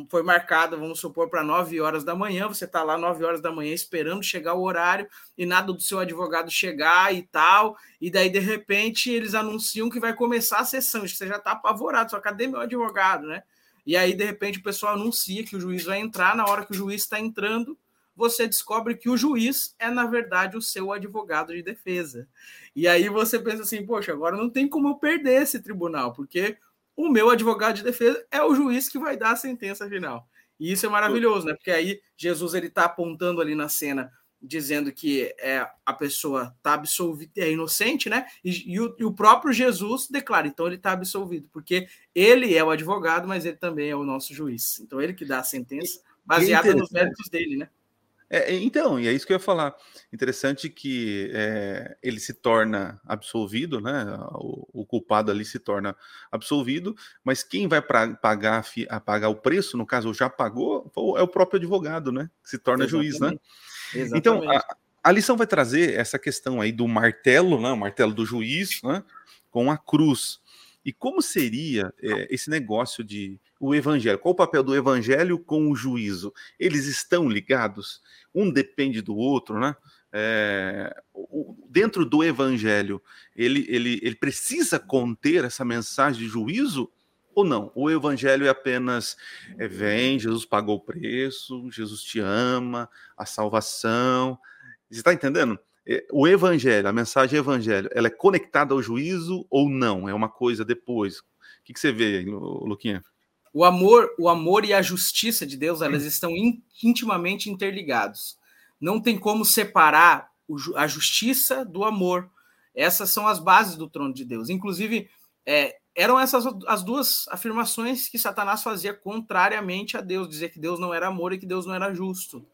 foi 0.08 0.22
marcado, 0.22 0.78
vamos 0.78 1.00
supor, 1.00 1.28
para 1.28 1.42
9 1.42 1.80
horas 1.80 2.04
da 2.04 2.14
manhã, 2.14 2.46
você 2.46 2.64
está 2.64 2.82
lá 2.82 2.96
9 2.96 3.24
horas 3.24 3.40
da 3.40 3.50
manhã 3.50 3.72
esperando 3.72 4.22
chegar 4.22 4.54
o 4.54 4.62
horário 4.62 5.08
e 5.36 5.44
nada 5.44 5.72
do 5.72 5.80
seu 5.80 5.98
advogado 5.98 6.50
chegar 6.50 7.14
e 7.14 7.22
tal, 7.22 7.76
e 8.00 8.10
daí 8.10 8.30
de 8.30 8.38
repente 8.38 9.10
eles 9.10 9.34
anunciam 9.34 9.90
que 9.90 9.98
vai 9.98 10.14
começar 10.14 10.58
a 10.58 10.64
sessão, 10.64 11.06
você 11.06 11.26
já 11.26 11.36
está 11.36 11.52
apavorado, 11.52 12.10
só 12.10 12.20
cadê 12.20 12.46
meu 12.46 12.60
advogado, 12.60 13.26
né? 13.26 13.42
E 13.84 13.96
aí 13.96 14.14
de 14.14 14.24
repente 14.24 14.58
o 14.58 14.62
pessoal 14.62 14.94
anuncia 14.94 15.44
que 15.44 15.56
o 15.56 15.60
juiz 15.60 15.84
vai 15.84 15.98
entrar, 15.98 16.36
na 16.36 16.46
hora 16.46 16.64
que 16.64 16.72
o 16.72 16.76
juiz 16.76 17.02
está 17.02 17.18
entrando, 17.18 17.76
você 18.14 18.46
descobre 18.46 18.96
que 18.96 19.08
o 19.08 19.16
juiz 19.16 19.74
é, 19.78 19.90
na 19.90 20.04
verdade, 20.06 20.56
o 20.56 20.62
seu 20.62 20.92
advogado 20.92 21.54
de 21.54 21.62
defesa. 21.62 22.28
E 22.76 22.86
aí 22.86 23.08
você 23.08 23.38
pensa 23.38 23.62
assim, 23.62 23.84
poxa, 23.86 24.12
agora 24.12 24.36
não 24.36 24.50
tem 24.50 24.68
como 24.68 24.88
eu 24.88 24.94
perder 24.96 25.42
esse 25.42 25.60
tribunal, 25.60 26.12
porque 26.12 26.58
o 26.96 27.08
meu 27.08 27.30
advogado 27.30 27.76
de 27.76 27.82
defesa 27.82 28.24
é 28.30 28.42
o 28.42 28.54
juiz 28.54 28.88
que 28.88 28.98
vai 28.98 29.16
dar 29.16 29.32
a 29.32 29.36
sentença 29.36 29.88
final. 29.88 30.28
E 30.58 30.72
isso 30.72 30.84
é 30.84 30.88
maravilhoso, 30.88 31.46
né? 31.46 31.54
Porque 31.54 31.70
aí 31.70 32.00
Jesus 32.16 32.52
ele 32.52 32.66
está 32.66 32.84
apontando 32.84 33.40
ali 33.40 33.54
na 33.54 33.68
cena, 33.68 34.12
dizendo 34.40 34.92
que 34.92 35.34
é, 35.38 35.66
a 35.84 35.92
pessoa 35.92 36.54
está 36.58 36.74
absolvida, 36.74 37.32
é 37.36 37.50
inocente, 37.50 38.10
né? 38.10 38.26
E, 38.44 38.74
e, 38.74 38.78
o, 38.80 38.94
e, 38.98 39.04
o, 39.04 39.12
próprio 39.12 39.52
Jesus 39.52 40.06
declara, 40.08 40.46
então 40.46 40.66
ele 40.66 40.76
está 40.76 40.92
absolvido, 40.92 41.48
porque 41.50 41.88
ele 42.14 42.54
é 42.54 42.62
o 42.62 42.70
advogado, 42.70 43.26
mas 43.26 43.46
ele 43.46 43.56
também 43.56 43.88
é 43.88 43.96
o 43.96 44.04
nosso 44.04 44.34
juiz. 44.34 44.78
Então 44.80 45.00
ele 45.00 45.14
que 45.14 45.24
dá 45.24 45.38
a 45.38 45.44
sentença 45.44 46.00
baseada 46.24 46.74
nos 46.74 46.90
méritos 46.90 47.28
dele, 47.30 47.56
né? 47.56 47.70
É, 48.32 48.54
então, 48.54 49.00
e 49.00 49.08
é 49.08 49.12
isso 49.12 49.26
que 49.26 49.32
eu 49.32 49.36
ia 49.36 49.40
falar. 49.42 49.74
Interessante 50.12 50.70
que 50.70 51.28
é, 51.34 51.96
ele 52.00 52.20
se 52.20 52.32
torna 52.32 53.00
absolvido, 53.04 53.80
né? 53.80 54.04
O, 54.34 54.82
o, 54.82 54.86
culpado 54.86 55.32
ali 55.32 55.44
se 55.44 55.58
torna 55.58 55.96
absolvido, 56.30 56.94
mas 57.24 57.42
quem 57.42 57.66
vai 57.66 57.82
pra, 57.82 58.14
pagar, 58.14 58.64
a 58.88 59.00
pagar 59.00 59.30
o 59.30 59.34
preço, 59.34 59.76
no 59.76 59.84
caso, 59.84 60.14
já 60.14 60.30
pagou, 60.30 60.92
é 61.18 61.22
o 61.22 61.26
próprio 61.26 61.58
advogado, 61.58 62.12
né? 62.12 62.30
Que 62.44 62.50
se 62.50 62.58
torna 62.58 62.84
Exatamente. 62.84 63.10
juiz, 63.10 63.20
né? 63.20 63.36
Exatamente. 63.92 64.18
Então, 64.18 64.48
a, 64.48 64.76
a, 65.02 65.10
lição 65.10 65.36
vai 65.36 65.48
trazer 65.48 65.98
essa 65.98 66.16
questão 66.16 66.60
aí 66.60 66.70
do 66.70 66.86
martelo, 66.86 67.60
né? 67.60 67.72
O 67.72 67.76
martelo 67.76 68.14
do 68.14 68.24
juiz, 68.24 68.80
né? 68.84 69.02
Com 69.50 69.72
a 69.72 69.76
cruz. 69.76 70.38
E 70.84 70.92
como 70.92 71.20
seria 71.20 71.92
é, 72.00 72.32
esse 72.32 72.48
negócio 72.48 73.02
de 73.02 73.40
o 73.60 73.74
evangelho? 73.74 74.18
Qual 74.18 74.32
o 74.32 74.36
papel 74.36 74.62
do 74.62 74.74
evangelho 74.74 75.38
com 75.38 75.70
o 75.70 75.76
juízo? 75.76 76.32
Eles 76.58 76.86
estão 76.86 77.28
ligados? 77.28 78.00
Um 78.34 78.50
depende 78.50 79.02
do 79.02 79.14
outro, 79.14 79.60
né? 79.60 79.76
É, 80.12 80.92
dentro 81.68 82.04
do 82.04 82.24
evangelho, 82.24 83.00
ele, 83.36 83.64
ele, 83.68 84.00
ele 84.02 84.16
precisa 84.16 84.78
conter 84.78 85.44
essa 85.44 85.64
mensagem 85.64 86.22
de 86.22 86.28
juízo 86.28 86.90
ou 87.34 87.44
não? 87.44 87.70
O 87.74 87.90
evangelho 87.90 88.46
é 88.46 88.48
apenas 88.48 89.16
é, 89.58 89.68
vem, 89.68 90.18
Jesus 90.18 90.44
pagou 90.44 90.76
o 90.76 90.80
preço, 90.80 91.70
Jesus 91.70 92.02
te 92.02 92.18
ama, 92.18 92.88
a 93.16 93.26
salvação. 93.26 94.38
Você 94.90 95.00
está 95.00 95.12
entendendo? 95.12 95.58
É, 95.86 96.04
o 96.10 96.26
evangelho, 96.26 96.88
a 96.88 96.92
mensagem 96.92 97.38
evangelho, 97.38 97.88
ela 97.92 98.08
é 98.08 98.10
conectada 98.10 98.74
ao 98.74 98.82
juízo 98.82 99.46
ou 99.50 99.68
não? 99.68 100.08
É 100.08 100.14
uma 100.14 100.28
coisa 100.28 100.64
depois? 100.64 101.18
O 101.18 101.24
que, 101.62 101.78
você 101.78 101.92
vê 101.92 102.24
Luquinha? 102.26 103.04
O 103.52 103.64
amor, 103.64 104.14
o 104.18 104.28
amor 104.28 104.64
e 104.64 104.72
a 104.72 104.80
justiça 104.80 105.46
de 105.46 105.56
Deus, 105.56 105.82
elas 105.82 106.04
estão 106.04 106.32
intimamente 106.82 107.50
interligados. 107.50 108.38
Não 108.80 109.00
tem 109.00 109.18
como 109.18 109.44
separar 109.44 110.30
a 110.76 110.86
justiça 110.86 111.64
do 111.64 111.84
amor. 111.84 112.30
Essas 112.74 113.10
são 113.10 113.26
as 113.26 113.38
bases 113.38 113.76
do 113.76 113.88
trono 113.88 114.14
de 114.14 114.24
Deus. 114.24 114.48
Inclusive, 114.48 115.10
é, 115.44 115.76
eram 115.94 116.18
essas 116.18 116.44
as 116.66 116.82
duas 116.82 117.26
afirmações 117.28 118.08
que 118.08 118.18
Satanás 118.18 118.62
fazia 118.62 118.94
contrariamente 118.94 119.96
a 119.96 120.00
Deus, 120.00 120.28
dizer 120.28 120.50
que 120.50 120.60
Deus 120.60 120.78
não 120.78 120.94
era 120.94 121.08
amor 121.08 121.32
e 121.32 121.38
que 121.38 121.46
Deus 121.46 121.66
não 121.66 121.74
era 121.74 121.92
justo. 121.92 122.46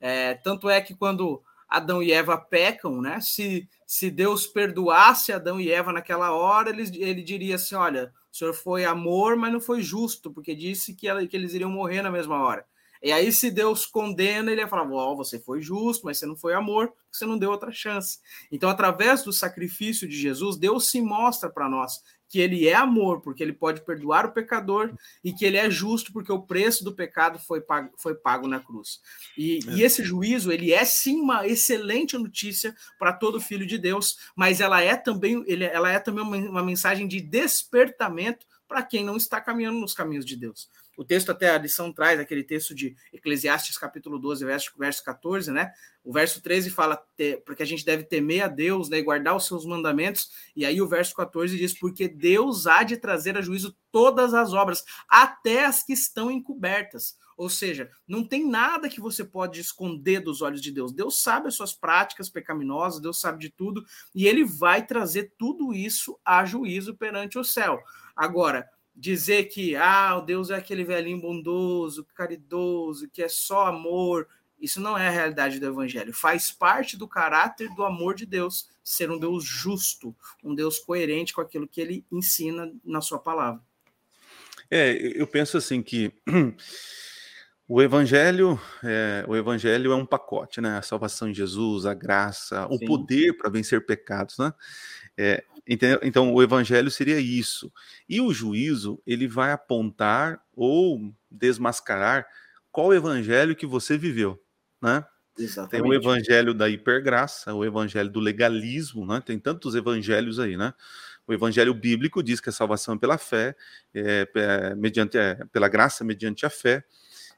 É, 0.00 0.34
tanto 0.34 0.68
é 0.68 0.80
que 0.80 0.94
quando 0.94 1.42
Adão 1.68 2.02
e 2.02 2.12
Eva 2.12 2.38
pecam, 2.38 3.00
né? 3.00 3.20
Se, 3.20 3.68
se 3.86 4.10
Deus 4.10 4.46
perdoasse 4.46 5.32
Adão 5.32 5.60
e 5.60 5.70
Eva 5.70 5.92
naquela 5.92 6.32
hora, 6.32 6.70
ele, 6.70 6.84
ele 7.02 7.22
diria 7.22 7.56
assim: 7.56 7.74
olha, 7.74 8.12
o 8.34 8.36
senhor 8.36 8.52
foi 8.52 8.84
amor, 8.84 9.36
mas 9.36 9.52
não 9.52 9.60
foi 9.60 9.80
justo, 9.80 10.28
porque 10.28 10.56
disse 10.56 10.92
que, 10.92 11.06
ela, 11.06 11.24
que 11.24 11.36
eles 11.36 11.54
iriam 11.54 11.70
morrer 11.70 12.02
na 12.02 12.10
mesma 12.10 12.42
hora. 12.42 12.66
E 13.00 13.12
aí, 13.12 13.32
se 13.32 13.48
Deus 13.48 13.86
condena, 13.86 14.50
ele 14.50 14.60
ia 14.60 14.66
falar: 14.66 14.90
oh, 14.90 15.14
você 15.14 15.38
foi 15.38 15.62
justo, 15.62 16.04
mas 16.04 16.18
você 16.18 16.26
não 16.26 16.34
foi 16.34 16.52
amor, 16.52 16.92
você 17.12 17.24
não 17.26 17.38
deu 17.38 17.52
outra 17.52 17.70
chance. 17.70 18.18
Então, 18.50 18.68
através 18.68 19.22
do 19.22 19.32
sacrifício 19.32 20.08
de 20.08 20.16
Jesus, 20.16 20.56
Deus 20.56 20.90
se 20.90 21.00
mostra 21.00 21.48
para 21.48 21.68
nós 21.68 22.02
que 22.28 22.40
ele 22.40 22.66
é 22.66 22.74
amor, 22.74 23.20
porque 23.20 23.42
ele 23.42 23.52
pode 23.52 23.84
perdoar 23.84 24.26
o 24.26 24.32
pecador, 24.32 24.92
e 25.22 25.32
que 25.32 25.44
ele 25.44 25.56
é 25.56 25.70
justo, 25.70 26.12
porque 26.12 26.32
o 26.32 26.42
preço 26.42 26.82
do 26.82 26.94
pecado 26.94 27.38
foi 27.38 27.60
pago, 27.60 27.92
foi 27.96 28.14
pago 28.14 28.48
na 28.48 28.60
cruz. 28.60 29.00
E, 29.36 29.60
é. 29.66 29.70
e 29.72 29.82
esse 29.82 30.02
juízo, 30.02 30.50
ele 30.50 30.72
é 30.72 30.84
sim 30.84 31.20
uma 31.20 31.46
excelente 31.46 32.16
notícia 32.18 32.74
para 32.98 33.12
todo 33.12 33.40
filho 33.40 33.66
de 33.66 33.78
Deus, 33.78 34.18
mas 34.34 34.60
ela 34.60 34.80
é 34.80 34.96
também, 34.96 35.44
ele, 35.46 35.64
ela 35.64 35.90
é 35.90 35.98
também 35.98 36.24
uma, 36.24 36.36
uma 36.36 36.62
mensagem 36.62 37.06
de 37.06 37.20
despertamento 37.20 38.46
para 38.66 38.82
quem 38.82 39.04
não 39.04 39.16
está 39.16 39.40
caminhando 39.40 39.78
nos 39.78 39.94
caminhos 39.94 40.24
de 40.24 40.36
Deus. 40.36 40.68
O 40.96 41.04
texto, 41.04 41.30
até 41.30 41.50
a 41.50 41.58
lição 41.58 41.92
traz 41.92 42.20
aquele 42.20 42.44
texto 42.44 42.74
de 42.74 42.94
Eclesiastes, 43.12 43.76
capítulo 43.76 44.18
12, 44.18 44.44
verso, 44.44 44.72
verso 44.78 45.04
14, 45.04 45.50
né? 45.50 45.72
O 46.04 46.12
verso 46.12 46.42
13 46.42 46.70
fala 46.70 47.02
porque 47.44 47.62
a 47.62 47.66
gente 47.66 47.84
deve 47.84 48.04
temer 48.04 48.44
a 48.44 48.48
Deus 48.48 48.88
né, 48.88 48.98
e 48.98 49.02
guardar 49.02 49.34
os 49.34 49.46
seus 49.46 49.64
mandamentos. 49.64 50.30
E 50.54 50.64
aí 50.64 50.80
o 50.80 50.88
verso 50.88 51.14
14 51.14 51.56
diz: 51.56 51.72
Porque 51.72 52.06
Deus 52.06 52.66
há 52.66 52.82
de 52.82 52.96
trazer 52.96 53.36
a 53.36 53.42
juízo 53.42 53.76
todas 53.90 54.34
as 54.34 54.52
obras, 54.52 54.84
até 55.08 55.64
as 55.64 55.82
que 55.82 55.92
estão 55.92 56.30
encobertas. 56.30 57.16
Ou 57.36 57.48
seja, 57.48 57.90
não 58.06 58.26
tem 58.26 58.48
nada 58.48 58.88
que 58.88 59.00
você 59.00 59.24
pode 59.24 59.60
esconder 59.60 60.20
dos 60.20 60.40
olhos 60.40 60.60
de 60.60 60.70
Deus. 60.70 60.92
Deus 60.92 61.20
sabe 61.20 61.48
as 61.48 61.54
suas 61.54 61.72
práticas 61.72 62.28
pecaminosas, 62.28 63.00
Deus 63.00 63.20
sabe 63.20 63.38
de 63.38 63.50
tudo, 63.50 63.84
e 64.14 64.26
ele 64.26 64.44
vai 64.44 64.86
trazer 64.86 65.32
tudo 65.36 65.74
isso 65.74 66.18
a 66.24 66.44
juízo 66.44 66.94
perante 66.94 67.38
o 67.38 67.44
céu. 67.44 67.80
Agora, 68.14 68.68
dizer 68.94 69.44
que 69.44 69.74
ah, 69.76 70.16
o 70.16 70.20
Deus 70.20 70.50
é 70.50 70.56
aquele 70.56 70.84
velhinho 70.84 71.20
bondoso, 71.20 72.06
caridoso, 72.14 73.08
que 73.08 73.22
é 73.22 73.28
só 73.28 73.66
amor, 73.66 74.28
isso 74.60 74.80
não 74.80 74.96
é 74.96 75.08
a 75.08 75.10
realidade 75.10 75.58
do 75.58 75.66
evangelho. 75.66 76.12
Faz 76.12 76.50
parte 76.50 76.96
do 76.96 77.08
caráter 77.08 77.68
do 77.74 77.84
amor 77.84 78.14
de 78.14 78.24
Deus 78.24 78.70
ser 78.82 79.10
um 79.10 79.18
Deus 79.18 79.44
justo, 79.44 80.14
um 80.42 80.54
Deus 80.54 80.78
coerente 80.78 81.34
com 81.34 81.40
aquilo 81.40 81.68
que 81.68 81.80
ele 81.80 82.04
ensina 82.10 82.72
na 82.84 83.00
sua 83.00 83.18
palavra. 83.18 83.60
É, 84.70 84.92
eu 85.20 85.26
penso 85.26 85.56
assim 85.56 85.82
que 85.82 86.12
o 87.68 87.82
evangelho, 87.82 88.58
é, 88.82 89.24
o 89.28 89.36
evangelho 89.36 89.92
é 89.92 89.96
um 89.96 90.06
pacote, 90.06 90.60
né? 90.60 90.78
A 90.78 90.82
salvação 90.82 91.28
em 91.28 91.34
Jesus, 91.34 91.84
a 91.84 91.94
graça, 91.94 92.66
Sim. 92.68 92.74
o 92.74 92.86
poder 92.86 93.36
para 93.36 93.50
vencer 93.50 93.84
pecados, 93.84 94.38
né? 94.38 94.52
É, 95.16 95.44
Entendeu? 95.66 95.98
Então, 96.02 96.32
o 96.34 96.42
evangelho 96.42 96.90
seria 96.90 97.18
isso. 97.18 97.72
E 98.08 98.20
o 98.20 98.32
juízo, 98.34 99.00
ele 99.06 99.26
vai 99.26 99.50
apontar 99.52 100.42
ou 100.54 101.12
desmascarar 101.30 102.26
qual 102.70 102.92
evangelho 102.92 103.56
que 103.56 103.66
você 103.66 103.96
viveu, 103.96 104.42
né? 104.82 105.04
Exatamente. 105.38 105.82
Tem 105.82 105.90
o 105.90 105.94
evangelho 105.94 106.54
da 106.54 106.68
hipergraça, 106.68 107.54
o 107.54 107.64
evangelho 107.64 108.10
do 108.10 108.20
legalismo, 108.20 109.06
né? 109.06 109.22
Tem 109.24 109.38
tantos 109.38 109.74
evangelhos 109.74 110.38
aí, 110.38 110.56
né? 110.56 110.74
O 111.26 111.32
evangelho 111.32 111.72
bíblico 111.72 112.22
diz 112.22 112.40
que 112.40 112.50
a 112.50 112.52
salvação 112.52 112.94
é 112.94 112.98
pela 112.98 113.16
fé, 113.16 113.56
é, 113.94 114.28
é, 114.34 114.74
mediante, 114.74 115.16
é, 115.16 115.36
pela 115.50 115.68
graça 115.68 116.04
mediante 116.04 116.44
a 116.44 116.50
fé. 116.50 116.84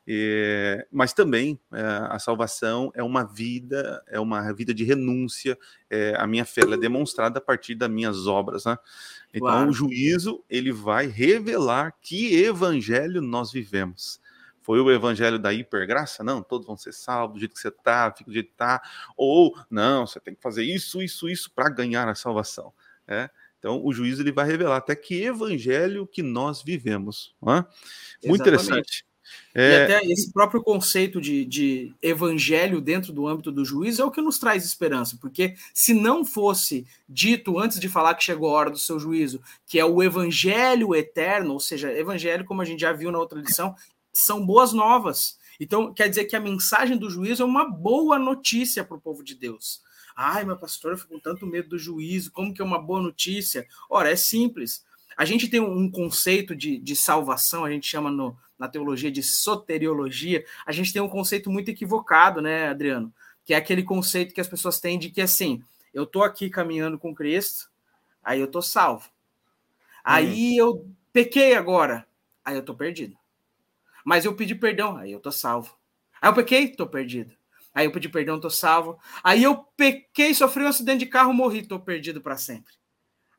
É, 0.09 0.87
mas 0.91 1.13
também 1.13 1.59
é, 1.73 1.83
a 1.83 2.19
salvação 2.19 2.93
é 2.95 3.03
uma 3.03 3.25
vida, 3.25 4.03
é 4.07 4.21
uma 4.21 4.53
vida 4.53 4.73
de 4.73 4.85
renúncia. 4.85 5.59
É, 5.91 6.15
a 6.17 6.27
minha 6.27 6.45
fé 6.45 6.61
é 6.63 6.77
demonstrada 6.77 7.39
a 7.39 7.43
partir 7.43 7.75
das 7.75 7.91
minhas 7.91 8.27
obras, 8.27 8.65
né? 8.65 8.79
Então 9.35 9.49
claro. 9.49 9.71
o 9.71 9.73
juízo 9.73 10.45
ele 10.49 10.71
vai 10.71 11.07
revelar 11.07 11.93
que 12.01 12.37
evangelho 12.37 13.21
nós 13.21 13.51
vivemos. 13.51 14.21
Foi 14.63 14.81
o 14.81 14.91
evangelho 14.91 15.39
da 15.39 15.53
hipergraça? 15.53 16.25
Não, 16.25 16.43
todos 16.43 16.67
vão 16.67 16.77
ser 16.77 16.93
salvos 16.93 17.35
do 17.37 17.39
jeito 17.39 17.55
que 17.55 17.61
você 17.61 17.69
está, 17.69 18.11
fica 18.11 18.29
do 18.29 18.35
jeito 18.35 18.47
que 18.47 18.55
está. 18.55 18.83
Ou, 19.17 19.57
não, 19.71 20.05
você 20.05 20.19
tem 20.19 20.35
que 20.35 20.43
fazer 20.43 20.65
isso, 20.65 21.01
isso, 21.01 21.29
isso 21.29 21.53
para 21.55 21.69
ganhar 21.69 22.09
a 22.09 22.17
salvação. 22.17 22.73
É? 23.07 23.31
Então, 23.61 23.81
o 23.85 23.93
juízo 23.93 24.23
ele 24.23 24.33
vai 24.33 24.45
revelar 24.45 24.79
até 24.79 24.97
que 24.97 25.23
evangelho 25.23 26.05
que 26.05 26.21
nós 26.21 26.63
vivemos. 26.63 27.37
É? 27.43 28.29
Muito 28.29 28.41
interessante. 28.41 29.06
É... 29.55 29.71
E 29.71 29.85
até 29.85 30.07
esse 30.07 30.33
próprio 30.33 30.63
conceito 30.63 31.21
de, 31.21 31.45
de 31.45 31.95
evangelho 32.03 32.81
dentro 32.81 33.13
do 33.13 33.27
âmbito 33.27 33.51
do 33.51 33.65
juízo 33.65 34.03
é 34.03 34.05
o 34.05 34.11
que 34.11 34.21
nos 34.21 34.39
traz 34.39 34.65
esperança, 34.65 35.17
porque 35.21 35.55
se 35.73 35.95
não 35.95 36.25
fosse 36.25 36.87
dito 37.09 37.59
antes 37.59 37.81
de 37.81 37.89
falar 37.89 38.15
que 38.15 38.25
chegou 38.25 38.51
a 38.51 38.59
hora 38.59 38.71
do 38.71 38.79
seu 38.79 38.99
juízo, 38.99 39.41
que 39.67 39.79
é 39.79 39.85
o 39.85 40.03
evangelho 40.03 40.95
eterno, 40.95 41.55
ou 41.55 41.61
seja, 41.61 41.91
evangelho, 41.93 42.45
como 42.45 42.61
a 42.61 42.65
gente 42.65 42.81
já 42.81 42.93
viu 42.93 43.11
na 43.11 43.19
outra 43.19 43.41
lição, 43.41 43.75
são 44.13 44.45
boas 44.45 44.73
novas. 44.73 45.39
Então, 45.59 45.93
quer 45.93 46.09
dizer 46.09 46.25
que 46.25 46.37
a 46.37 46.41
mensagem 46.41 46.97
do 46.97 47.11
juízo 47.11 47.43
é 47.43 47.47
uma 47.47 47.69
boa 47.69 48.19
notícia 48.19 48.85
para 48.85 48.97
o 48.97 49.01
povo 49.01 49.25
de 49.25 49.35
Deus. 49.35 49.81
Ai, 50.15 50.45
meu 50.45 50.57
pastor, 50.57 50.93
eu 50.93 50.99
fico 50.99 51.15
com 51.15 51.21
tanto 51.21 51.47
medo 51.47 51.71
do 51.71 51.79
juízo, 51.79 52.33
como 52.33 52.53
que 52.53 52.63
é 52.63 52.65
uma 52.65 52.81
boa 52.81 53.03
notícia? 53.03 53.67
Ora, 53.89 54.11
é 54.11 54.17
simples 54.17 54.85
A 55.17 55.25
gente 55.25 55.49
tem 55.49 55.61
um 55.61 55.91
conceito 55.91 56.55
de, 56.55 56.79
de 56.79 56.97
salvação, 56.97 57.65
a 57.65 57.71
gente 57.71 57.87
chama 57.87 58.11
no, 58.11 58.37
na 58.59 58.69
teologia 58.69 59.11
de 59.11 59.23
soteriologia, 59.23 60.45
a 60.65 60.73
gente 60.73 60.93
tem 60.93 61.03
um 61.03 61.09
conceito 61.09 61.51
muito 61.51 61.71
equivocado, 61.71 62.41
né, 62.41 62.69
Adriano? 62.69 63.13
Que 63.45 63.55
é 63.55 63.57
aquele 63.57 63.83
conceito 63.83 64.35
que 64.35 64.41
as 64.41 64.49
pessoas 64.49 64.81
têm 64.81 64.99
de 64.99 65.11
que 65.11 65.21
assim, 65.21 65.63
eu 65.93 66.07
tô 66.07 66.23
aqui 66.23 66.51
caminhando 66.51 66.99
com 66.99 67.15
Cristo, 67.15 67.71
aí 68.23 68.41
eu 68.41 68.47
tô 68.47 68.61
salvo. 68.61 69.09
Aí 70.05 70.55
hum. 70.55 70.65
eu 70.65 70.91
pequei 71.13 71.55
agora, 71.55 72.07
aí 72.45 72.57
eu 72.57 72.63
tô 72.63 72.75
perdido. 72.75 73.17
Mas 74.05 74.25
eu 74.25 74.35
pedi 74.35 74.55
perdão, 74.55 74.97
aí 74.97 75.13
eu 75.13 75.21
tô 75.21 75.33
salvo. 75.33 75.77
Aí 76.21 76.31
eu 76.31 76.35
pequei, 76.35 76.69
tô 76.69 76.87
perdido. 76.87 77.35
Aí 77.75 77.87
eu 77.87 77.93
pedi 77.93 78.09
perdão, 78.09 78.41
tô 78.41 78.49
salvo. 78.49 78.99
Aí 79.23 79.43
eu 79.43 79.57
pequei, 79.77 80.33
sofri 80.33 80.65
um 80.65 80.69
acidente 80.69 81.01
de 81.01 81.07
carro, 81.07 81.35
morri, 81.35 81.67
tô 81.67 81.79
perdido 81.79 82.23
para 82.23 82.37
sempre. 82.37 82.73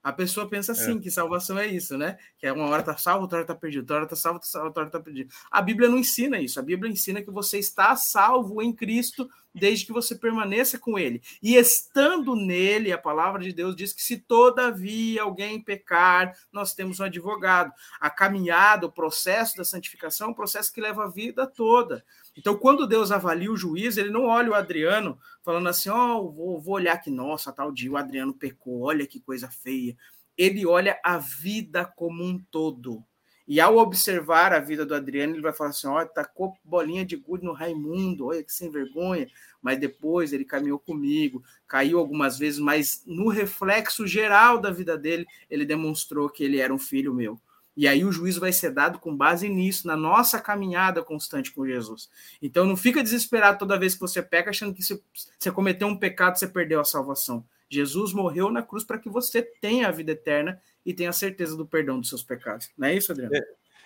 A 0.04 0.14
pessoa 0.14 0.50
pensa 0.50 0.72
assim, 0.72 0.98
é. 0.98 1.00
que 1.00 1.12
salvação 1.12 1.58
é 1.58 1.68
isso, 1.68 1.98
né? 1.98 2.18
Que 2.38 2.48
é 2.48 2.54
uma 2.54 2.66
hora 2.68 2.84
tá 2.84 2.96
salvo, 2.96 3.24
outra 3.24 3.40
hora 3.40 3.48
tá 3.48 3.56
perdido, 3.56 3.82
outra 3.82 3.96
hora 3.98 4.08
tá 4.08 4.16
salvo, 4.16 4.40
outra 4.64 4.84
hora 4.84 4.92
tá 4.92 5.00
perdido. 5.00 5.34
A 5.52 5.62
Bíblia 5.62 5.90
não 5.90 5.98
ensina 5.98 6.40
isso. 6.40 6.60
A 6.60 6.64
Bíblia 6.64 6.92
ensina 6.92 7.22
que 7.22 7.32
você 7.32 7.58
está 7.58 7.96
salvo 7.96 8.62
em 8.62 8.74
Cristo 8.74 9.30
desde 9.54 9.86
que 9.86 9.92
você 9.92 10.16
permaneça 10.16 10.78
com 10.78 10.98
ele. 10.98 11.22
E 11.42 11.56
estando 11.56 12.36
nele, 12.36 12.92
a 12.92 12.98
palavra 12.98 13.42
de 13.42 13.52
Deus 13.52 13.76
diz 13.76 13.92
que 13.92 14.04
se 14.04 14.18
todavia 14.18 15.24
alguém 15.24 15.62
pecar, 15.62 16.38
nós 16.52 16.74
temos 16.74 17.00
um 17.00 17.04
advogado. 17.04 17.74
A 18.00 18.10
caminhada, 18.10 18.86
o 18.86 18.92
processo 18.92 19.58
da 19.58 19.66
santificação 19.66 20.28
é 20.28 20.32
um 20.32 20.36
processo 20.36 20.72
que 20.72 20.82
leva 20.82 21.06
a 21.06 21.10
vida 21.10 21.48
toda. 21.48 22.06
Então, 22.38 22.56
quando 22.56 22.86
Deus 22.86 23.12
avalia 23.12 23.52
o 23.52 23.58
juiz, 23.58 23.98
ele 23.98 24.12
não 24.12 24.26
olha 24.26 24.52
o 24.52 24.54
Adriano 24.54 25.18
falando 25.44 25.68
assim: 25.68 25.90
ó, 25.90 26.20
oh, 26.20 26.32
vou, 26.32 26.62
vou 26.62 26.76
olhar 26.76 26.98
que, 27.00 27.10
nossa, 27.10 27.52
tal 27.52 27.72
dia 27.72 27.92
o 27.92 27.98
Adriano 27.98 28.34
pecou, 28.34 28.82
olha 28.82 29.08
que 29.08 29.20
coisa 29.20 29.50
feia. 29.50 29.98
Ele 30.38 30.66
olha 30.66 31.00
a 31.04 31.18
vida 31.18 31.84
como 31.84 32.24
um 32.24 32.38
todo. 32.52 33.04
E 33.48 33.62
ao 33.62 33.78
observar 33.78 34.52
a 34.54 34.60
vida 34.60 34.86
do 34.86 34.94
Adriano, 34.94 35.34
ele 35.34 35.42
vai 35.42 35.54
falar 35.54 35.72
assim: 35.72 35.88
ó, 35.88 36.06
tacou 36.06 36.56
bolinha 36.64 37.04
de 37.04 37.16
gude 37.16 37.44
no 37.44 37.54
Raimundo, 37.54 38.28
olha 38.28 38.44
que 38.44 38.54
sem 38.54 38.70
vergonha. 38.70 39.28
Mas 39.60 39.80
depois 39.80 40.32
ele 40.32 40.46
caminhou 40.46 40.78
comigo, 40.78 41.44
caiu 41.68 41.98
algumas 41.98 42.38
vezes, 42.38 42.60
mas 42.60 43.04
no 43.08 43.30
reflexo 43.30 44.06
geral 44.06 44.60
da 44.60 44.70
vida 44.70 44.96
dele, 44.96 45.26
ele 45.50 45.66
demonstrou 45.66 46.30
que 46.30 46.44
ele 46.44 46.60
era 46.60 46.74
um 46.74 46.78
filho 46.78 47.14
meu. 47.14 47.42
E 47.78 47.88
aí 47.88 48.04
o 48.04 48.12
juízo 48.12 48.40
vai 48.40 48.52
ser 48.52 48.72
dado 48.72 48.98
com 48.98 49.16
base 49.16 49.48
nisso, 49.48 49.86
na 49.86 49.96
nossa 49.96 50.42
caminhada 50.42 51.04
constante 51.04 51.52
com 51.52 51.64
Jesus. 51.64 52.10
Então 52.42 52.66
não 52.66 52.76
fica 52.76 53.04
desesperado 53.04 53.60
toda 53.60 53.78
vez 53.78 53.94
que 53.94 54.02
você 54.02 54.20
peca, 54.20 54.50
achando 54.50 54.74
que 54.74 54.82
se 54.82 55.00
você 55.38 55.52
cometeu 55.52 55.88
um 55.88 55.96
pecado, 55.96 56.40
você 56.40 56.48
perdeu 56.48 56.82
a 56.82 56.84
salvação. 56.84 57.46
Jesus 57.70 58.14
morreu 58.14 58.52
na 58.52 58.64
cruz 58.64 58.84
para 58.84 58.98
que 58.98 59.08
você 59.08 59.44
tenha 59.44 59.88
a 59.88 59.92
vida 59.92 60.14
eterna 60.14 60.60
e 60.84 60.92
tenha 60.92 61.12
a 61.12 61.14
certeza 61.14 61.56
do 61.56 61.68
perdão 61.68 62.00
dos 62.00 62.10
seus 62.10 62.24
pecados. 62.24 62.72
Não 62.76 62.88
é 62.88 62.96
isso, 62.96 63.12
Adriano? 63.12 63.36